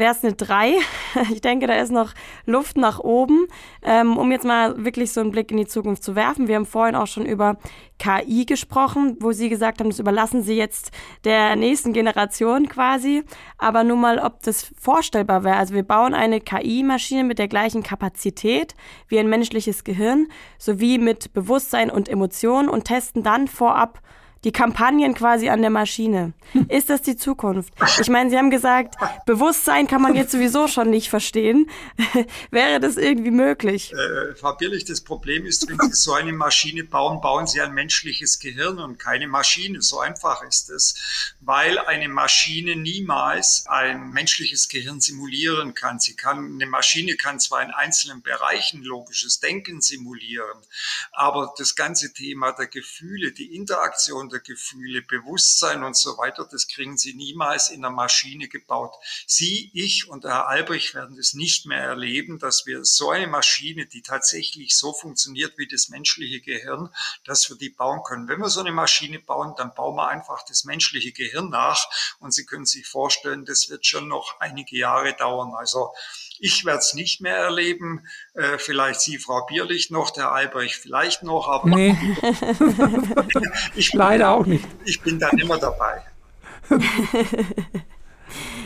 wäre 0.00 0.12
es 0.12 0.24
eine 0.24 0.34
3. 0.34 0.74
Ich 1.30 1.40
denke, 1.40 1.66
da 1.66 1.74
ist 1.74 1.92
noch 1.92 2.12
Luft 2.46 2.76
nach 2.76 2.98
oben. 2.98 3.46
Ähm, 3.82 4.16
um 4.16 4.32
jetzt 4.32 4.44
mal 4.44 4.84
wirklich 4.84 5.12
so 5.12 5.20
einen 5.20 5.30
Blick 5.30 5.50
in 5.50 5.58
die 5.58 5.66
Zukunft 5.66 6.02
zu 6.02 6.16
werfen. 6.16 6.48
Wir 6.48 6.56
haben 6.56 6.66
vorhin 6.66 6.96
auch 6.96 7.06
schon 7.06 7.26
über 7.26 7.56
KI 7.98 8.46
gesprochen, 8.46 9.16
wo 9.20 9.32
Sie 9.32 9.48
gesagt 9.48 9.80
haben, 9.80 9.90
das 9.90 9.98
überlassen 9.98 10.42
Sie 10.42 10.54
jetzt 10.54 10.90
der 11.24 11.54
nächsten 11.54 11.92
Generation 11.92 12.68
quasi. 12.68 13.22
Aber 13.58 13.84
nur 13.84 13.96
mal, 13.96 14.18
ob 14.18 14.42
das 14.42 14.72
vorstellbar 14.80 15.44
wäre. 15.44 15.56
Also 15.56 15.74
wir 15.74 15.84
bauen 15.84 16.14
eine 16.14 16.40
KI-Maschine 16.40 17.24
mit 17.24 17.38
der 17.38 17.48
gleichen 17.48 17.82
Kapazität 17.82 18.74
wie 19.08 19.18
ein 19.18 19.28
menschliches 19.28 19.84
Gehirn, 19.84 20.28
sowie 20.58 20.98
mit 20.98 21.32
Bewusstsein 21.32 21.90
und 21.90 22.08
Emotionen 22.08 22.68
und 22.68 22.84
testen 22.84 23.22
dann 23.22 23.46
vorab 23.46 24.00
die 24.44 24.52
Kampagnen 24.52 25.14
quasi 25.14 25.50
an 25.50 25.60
der 25.60 25.70
Maschine. 25.70 26.32
Ist 26.68 26.88
das 26.88 27.02
die 27.02 27.16
Zukunft? 27.16 27.74
Ich 28.00 28.08
meine, 28.08 28.30
Sie 28.30 28.38
haben 28.38 28.50
gesagt, 28.50 28.94
Bewusstsein 29.26 29.86
kann 29.86 30.00
man 30.00 30.14
jetzt 30.14 30.32
sowieso 30.32 30.66
schon 30.66 30.90
nicht 30.90 31.10
verstehen. 31.10 31.70
Wäre 32.50 32.80
das 32.80 32.96
irgendwie 32.96 33.30
möglich? 33.30 33.92
Äh, 33.92 34.34
Frau 34.34 34.54
Birlich, 34.54 34.84
das 34.84 35.02
Problem 35.02 35.44
ist, 35.44 35.68
wenn 35.68 35.78
Sie 35.78 35.92
so 35.92 36.14
eine 36.14 36.32
Maschine 36.32 36.84
bauen, 36.84 37.20
bauen 37.20 37.46
Sie 37.46 37.60
ein 37.60 37.74
menschliches 37.74 38.38
Gehirn 38.38 38.78
und 38.78 38.98
keine 38.98 39.28
Maschine. 39.28 39.82
So 39.82 40.00
einfach 40.00 40.42
ist 40.42 40.70
es, 40.70 41.36
weil 41.40 41.78
eine 41.78 42.08
Maschine 42.08 42.76
niemals 42.76 43.66
ein 43.66 44.10
menschliches 44.10 44.68
Gehirn 44.68 45.00
simulieren 45.00 45.74
kann. 45.74 46.00
Sie 46.00 46.16
kann, 46.16 46.54
eine 46.54 46.66
Maschine 46.66 47.16
kann 47.16 47.40
zwar 47.40 47.62
in 47.62 47.70
einzelnen 47.70 48.22
Bereichen 48.22 48.82
logisches 48.82 49.40
Denken 49.40 49.80
simulieren, 49.82 50.58
aber 51.12 51.52
das 51.58 51.74
ganze 51.74 52.12
Thema 52.12 52.52
der 52.52 52.66
Gefühle, 52.66 53.32
die 53.32 53.54
Interaktion 53.54 54.29
der 54.30 54.40
Gefühle, 54.40 55.02
Bewusstsein 55.02 55.82
und 55.82 55.96
so 55.96 56.16
weiter, 56.16 56.48
das 56.50 56.68
kriegen 56.68 56.96
Sie 56.96 57.14
niemals 57.14 57.70
in 57.70 57.82
der 57.82 57.90
Maschine 57.90 58.48
gebaut. 58.48 58.94
Sie, 59.26 59.70
ich 59.74 60.08
und 60.08 60.24
Herr 60.24 60.48
Albrecht 60.48 60.94
werden 60.94 61.16
das 61.16 61.34
nicht 61.34 61.66
mehr 61.66 61.82
erleben, 61.82 62.38
dass 62.38 62.66
wir 62.66 62.84
so 62.84 63.10
eine 63.10 63.26
Maschine, 63.26 63.86
die 63.86 64.02
tatsächlich 64.02 64.76
so 64.76 64.92
funktioniert 64.92 65.58
wie 65.58 65.68
das 65.68 65.88
menschliche 65.88 66.40
Gehirn, 66.40 66.88
dass 67.24 67.50
wir 67.50 67.56
die 67.56 67.70
bauen 67.70 68.02
können. 68.04 68.28
Wenn 68.28 68.40
wir 68.40 68.48
so 68.48 68.60
eine 68.60 68.72
Maschine 68.72 69.18
bauen, 69.18 69.54
dann 69.56 69.74
bauen 69.74 69.96
wir 69.96 70.08
einfach 70.08 70.44
das 70.46 70.64
menschliche 70.64 71.12
Gehirn 71.12 71.50
nach 71.50 71.88
und 72.18 72.32
Sie 72.32 72.46
können 72.46 72.66
sich 72.66 72.86
vorstellen, 72.86 73.44
das 73.44 73.68
wird 73.68 73.86
schon 73.86 74.08
noch 74.08 74.40
einige 74.40 74.76
Jahre 74.76 75.14
dauern. 75.14 75.54
Also 75.54 75.92
ich 76.40 76.64
werde 76.64 76.78
es 76.78 76.94
nicht 76.94 77.20
mehr 77.20 77.36
erleben. 77.36 78.06
Äh, 78.34 78.58
vielleicht 78.58 79.00
Sie, 79.00 79.18
Frau 79.18 79.44
Bierlich, 79.46 79.90
noch, 79.90 80.10
der 80.10 80.32
Albrecht 80.32 80.74
vielleicht 80.74 81.22
noch, 81.22 81.48
aber 81.48 81.68
nee. 81.68 81.96
ich 83.76 83.92
leider 83.92 84.30
auch 84.30 84.46
nicht. 84.46 84.64
Ich 84.84 85.00
bin 85.02 85.18
dann 85.18 85.38
immer 85.38 85.58
dabei. 85.58 86.02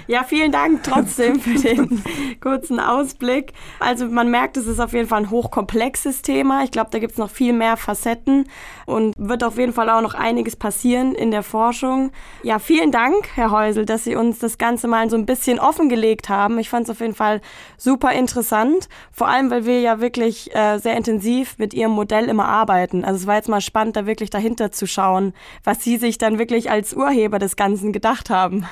Ja, 0.07 0.23
vielen 0.23 0.53
Dank 0.53 0.83
trotzdem 0.83 1.41
für 1.41 1.55
den 1.55 2.03
kurzen 2.41 2.79
Ausblick. 2.79 3.55
Also 3.81 4.07
man 4.07 4.31
merkt, 4.31 4.59
es 4.59 4.67
ist 4.67 4.79
auf 4.79 4.93
jeden 4.93 5.09
Fall 5.09 5.23
ein 5.23 5.31
hochkomplexes 5.31 6.21
Thema. 6.21 6.63
Ich 6.63 6.71
glaube, 6.71 6.91
da 6.91 6.99
gibt 6.99 7.13
es 7.13 7.19
noch 7.19 7.31
viel 7.31 7.55
mehr 7.55 7.79
Facetten 7.79 8.45
und 8.85 9.15
wird 9.17 9.43
auf 9.43 9.57
jeden 9.57 9.73
Fall 9.73 9.89
auch 9.89 10.03
noch 10.03 10.13
einiges 10.13 10.57
passieren 10.57 11.15
in 11.15 11.31
der 11.31 11.43
Forschung. 11.43 12.13
Ja, 12.43 12.59
vielen 12.59 12.91
Dank, 12.91 13.29
Herr 13.35 13.51
Häusel, 13.51 13.87
dass 13.87 14.05
Sie 14.05 14.15
uns 14.15 14.39
das 14.39 14.59
Ganze 14.59 14.89
mal 14.89 15.09
so 15.09 15.17
ein 15.17 15.25
bisschen 15.25 15.59
offengelegt 15.59 16.29
haben. 16.29 16.59
Ich 16.59 16.69
fand 16.69 16.85
es 16.85 16.91
auf 16.91 17.01
jeden 17.01 17.15
Fall 17.15 17.41
super 17.79 18.13
interessant, 18.13 18.91
vor 19.11 19.29
allem, 19.29 19.51
weil 19.51 19.65
wir 19.65 19.81
ja 19.81 20.01
wirklich 20.01 20.55
äh, 20.55 20.79
sehr 20.79 20.99
intensiv 20.99 21.57
mit 21.57 21.73
Ihrem 21.73 21.93
Modell 21.93 22.29
immer 22.29 22.47
arbeiten. 22.47 23.05
Also 23.05 23.21
es 23.21 23.27
war 23.27 23.37
jetzt 23.37 23.49
mal 23.49 23.63
spannend, 23.63 23.97
da 23.97 24.05
wirklich 24.05 24.29
dahinter 24.29 24.71
zu 24.71 24.87
schauen, 24.87 25.33
was 25.63 25.83
Sie 25.83 25.97
sich 25.97 26.19
dann 26.19 26.39
wirklich 26.39 26.71
als 26.71 26.93
Urheber 26.93 27.39
des 27.39 27.57
Ganzen 27.57 27.93
gedacht 27.93 28.29
haben. 28.29 28.67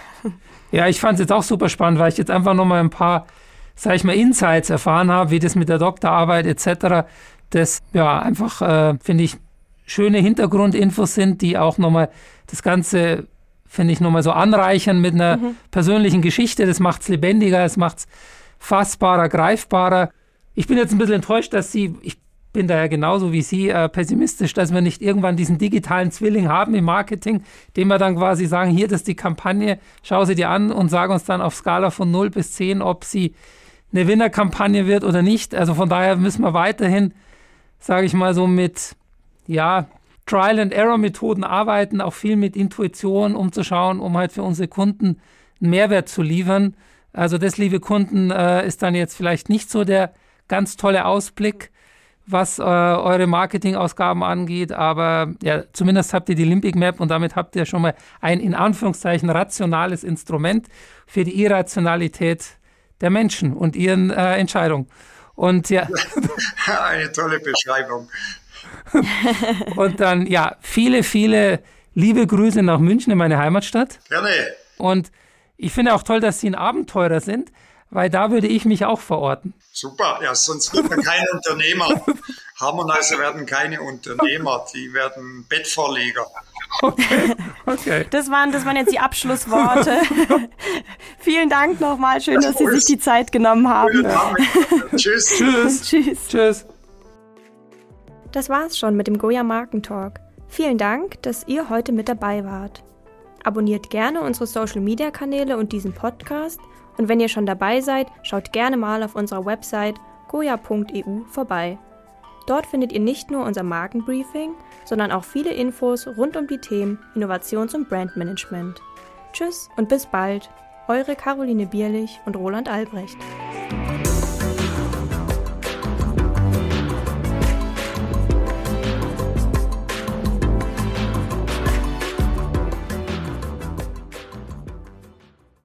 Ja, 0.73 0.89
ich 0.89 1.01
fand 1.01 1.15
es 1.15 1.21
jetzt 1.21 1.33
auch 1.33 1.43
super 1.43 1.69
spannend, 1.69 2.01
weil 2.01 2.11
ich 2.11 2.19
jetzt 2.19 2.31
einfach 2.31 2.55
nochmal 2.55 2.81
ein 2.81 2.91
paar, 2.91 3.27
sag 3.77 3.95
ich 3.95 4.05
mal, 4.05 4.17
Insights 4.17 4.71
erfahren 4.71 5.11
habe, 5.11 5.31
wie 5.31 5.39
das 5.39 5.55
mit 5.55 5.69
der 5.69 5.79
Doktorarbeit 5.79 6.47
etc. 6.47 7.07
Das, 7.51 7.83
ja, 7.93 8.19
einfach, 8.19 8.63
äh, 8.63 8.99
finde 9.03 9.25
ich, 9.25 9.37
schöne 9.85 10.19
Hintergrundinfos 10.19 11.15
sind, 11.15 11.43
die 11.43 11.59
auch 11.59 11.77
nochmal 11.77 12.09
das 12.47 12.63
Ganze, 12.63 13.27
finde 13.67 13.93
ich, 13.93 14.01
nochmal 14.01 14.23
so 14.23 14.33
anreichern 14.33 15.01
mit 15.01 15.15
einer 15.15 15.37
mhm. 15.37 15.57
persönlichen 15.71 16.23
Geschichte. 16.23 16.67
Das 16.67 16.81
macht 16.81 17.03
es 17.03 17.09
lebendiger, 17.09 17.65
es 17.65 17.77
macht 17.77 17.99
es 17.99 18.07
fassbarer, 18.59 19.29
greifbarer. 19.29 20.11
Ich 20.55 20.67
bin 20.67 20.79
jetzt 20.79 20.93
ein 20.93 20.99
bisschen 20.99 21.17
enttäuscht, 21.17 21.53
dass 21.53 21.73
Sie, 21.73 21.95
ich 22.01 22.22
bin 22.53 22.69
da 22.69 22.77
ja 22.77 22.87
genauso 22.87 23.33
wie 23.33 23.43
Sie 23.43 23.69
äh, 23.69 23.89
pessimistisch, 23.89 24.53
dass 24.53 24.73
wir 24.73 24.81
nicht 24.81 25.03
irgendwann 25.03 25.37
diesen 25.37 25.59
digitalen 25.59 26.11
Zwilling 26.11 26.49
haben 26.49 26.75
im 26.75 26.85
Marketing, 26.85 27.43
dem 27.77 27.89
wir 27.89 27.99
dann 27.99 28.17
quasi 28.17 28.47
sagen, 28.47 28.71
hier, 28.71 28.89
das 28.89 29.01
ist 29.01 29.09
die 29.09 29.17
Kampagne, 29.17 29.79
schau 30.03 30.25
sie 30.25 30.35
dir 30.35 30.51
an 30.51 30.71
und 30.71 30.89
sag 30.89 31.11
uns 31.11 31.25
dann 31.25 31.41
auf 31.41 31.55
Skala 31.55 31.91
von 31.91 32.11
0 32.11 32.31
bis 32.31 32.53
10, 32.53 32.83
ob 32.83 33.05
sie 33.05 33.35
eine 33.93 34.07
Winnerkampagne 34.07 34.87
wird 34.87 35.05
oder 35.05 35.23
nicht. 35.23 35.55
Also 35.55 35.75
von 35.75 35.89
daher 35.89 36.17
müssen 36.17 36.43
wir 36.43 36.55
weiterhin, 36.55 37.15
sage 37.79 38.07
ich 38.07 38.15
mal 38.15 38.35
so, 38.35 38.47
mit 38.47 38.97
ja, 39.47 39.87
Trial-and-Error-Methoden 40.27 41.45
arbeiten, 41.45 42.01
auch 42.01 42.15
viel 42.15 42.37
mit 42.37 42.57
Intuition, 42.57 43.35
um 43.35 43.53
zu 43.53 43.65
schauen, 43.65 44.01
um 44.01 44.17
halt 44.17 44.33
für 44.33 44.43
unsere 44.43 44.69
Kunden 44.69 45.19
einen 45.61 45.71
Mehrwert 45.71 46.09
zu 46.09 46.23
liefern. 46.23 46.75
Also 47.13 47.39
das, 47.39 47.59
liebe 47.59 47.81
Kunden, 47.81 48.31
äh, 48.31 48.67
ist 48.67 48.83
dann 48.83 48.95
jetzt 48.95 49.17
vielleicht 49.17 49.49
nicht 49.49 49.71
so 49.71 49.85
der 49.85 50.13
ganz 50.49 50.77
tolle 50.77 51.05
Ausblick 51.05 51.72
was 52.33 52.59
äh, 52.59 52.63
eure 52.63 53.27
Marketingausgaben 53.27 54.23
angeht, 54.23 54.73
aber 54.73 55.35
ja, 55.43 55.65
zumindest 55.73 56.13
habt 56.15 56.29
ihr 56.29 56.35
die 56.35 56.45
Limbic 56.45 56.75
Map 56.75 57.01
und 57.01 57.11
damit 57.11 57.37
habt 57.37 57.55
ihr 57.57 57.67
schon 57.67 57.83
mal 57.83 57.95
ein 58.21 58.41
in 58.41 58.55
Anführungszeichen 58.55 59.31
rationales 59.31 60.05
Instrument 60.05 60.67
für 61.07 61.25
die 61.25 61.43
Irrationalität 61.43 62.59
der 63.01 63.11
Menschen 63.11 63.53
und 63.53 63.77
ihren 63.77 64.11
äh, 64.11 64.37
Entscheidungen. 64.37 64.89
Und 65.35 65.71
ja. 65.71 65.89
Eine 66.85 67.11
tolle 67.13 67.41
Beschreibung. 67.41 68.09
und 69.77 70.01
dann, 70.01 70.27
ja, 70.27 70.57
viele, 70.61 71.03
viele 71.03 71.61
liebe 71.95 72.27
Grüße 72.27 72.63
nach 72.63 72.79
München 72.79 73.13
in 73.13 73.19
meine 73.19 73.39
Heimatstadt. 73.39 73.99
Gerne. 74.09 74.29
Und 74.79 75.11
ich 75.57 75.73
finde 75.73 75.95
auch 75.95 76.03
toll, 76.03 76.21
dass 76.21 76.41
Sie 76.41 76.49
ein 76.49 76.55
Abenteurer 76.55 77.21
sind, 77.21 77.53
weil 77.93 78.09
da 78.09 78.31
würde 78.31 78.49
ich 78.49 78.65
mich 78.65 78.85
auch 78.85 79.01
verorten. 79.01 79.55
Super, 79.73 80.19
ja, 80.23 80.35
sonst 80.35 80.75
wird 80.75 80.89
man 80.89 81.03
kein 81.03 81.23
Unternehmer. 81.33 81.89
Harmonizer 82.61 83.19
werden 83.19 83.47
keine 83.47 83.83
Unternehmer, 83.83 84.65
die 84.75 84.93
werden 84.93 85.47
Bettvorleger. 85.49 86.27
Okay, 86.81 87.35
okay. 87.67 88.07
Das 88.11 88.31
waren, 88.31 88.51
das 88.51 88.65
waren 88.65 88.77
jetzt 88.77 88.93
die 88.93 88.99
Abschlussworte. 88.99 89.99
Vielen 91.19 91.51
Dank 91.51 91.81
nochmal. 91.81 92.21
Schön, 92.21 92.41
dass 92.41 92.57
Sie 92.57 92.67
sich 92.67 92.85
die 92.87 92.99
Zeit 92.99 93.31
genommen 93.31 93.69
haben. 93.69 94.07
Tschüss. 94.97 95.37
Tschüss. 95.37 95.83
Tschüss. 95.83 96.29
Tschüss. 96.29 96.67
Das 98.33 98.49
war's 98.49 98.79
schon 98.79 98.97
mit 98.97 99.07
dem 99.07 99.19
Goya 99.19 99.43
Markentalk. 99.43 100.19
Vielen 100.49 100.79
Dank, 100.79 101.23
dass 101.23 101.47
ihr 101.47 101.69
heute 101.69 101.93
mit 101.93 102.09
dabei 102.09 102.45
wart. 102.45 102.83
Abonniert 103.45 103.91
gerne 103.91 104.23
unsere 104.23 104.47
Social 104.47 104.81
Media 104.81 105.11
Kanäle 105.11 105.59
und 105.59 105.73
diesen 105.73 105.93
Podcast 105.93 106.61
und 106.99 107.09
wenn 107.09 107.21
ihr 107.21 107.29
schon 107.29 107.47
dabei 107.47 107.81
seid, 107.81 108.09
schaut 108.23 108.53
gerne 108.53 108.77
mal 108.77 109.03
auf 109.03 109.15
unserer 109.15 109.45
Website 109.45 109.97
goya.eu 110.29 111.25
vorbei. 111.27 111.79
Dort 112.47 112.67
findet 112.67 112.93
ihr 112.93 113.01
nicht 113.01 113.31
nur 113.31 113.45
unser 113.45 113.63
Markenbriefing, 113.63 114.55
sondern 114.85 115.13
auch 115.13 115.25
viele 115.25 115.53
Infos 115.53 116.07
rund 116.07 116.37
um 116.37 116.47
die 116.47 116.59
Themen 116.59 116.99
Innovations- 117.15 117.75
und 117.75 117.89
Brandmanagement. 117.89 118.81
Tschüss 119.33 119.69
und 119.77 119.89
bis 119.89 120.07
bald, 120.07 120.51
eure 120.89 121.15
Caroline 121.15 121.67
Bierlich 121.67 122.21
und 122.27 122.37
Roland 122.37 122.69
Albrecht. 122.69 123.17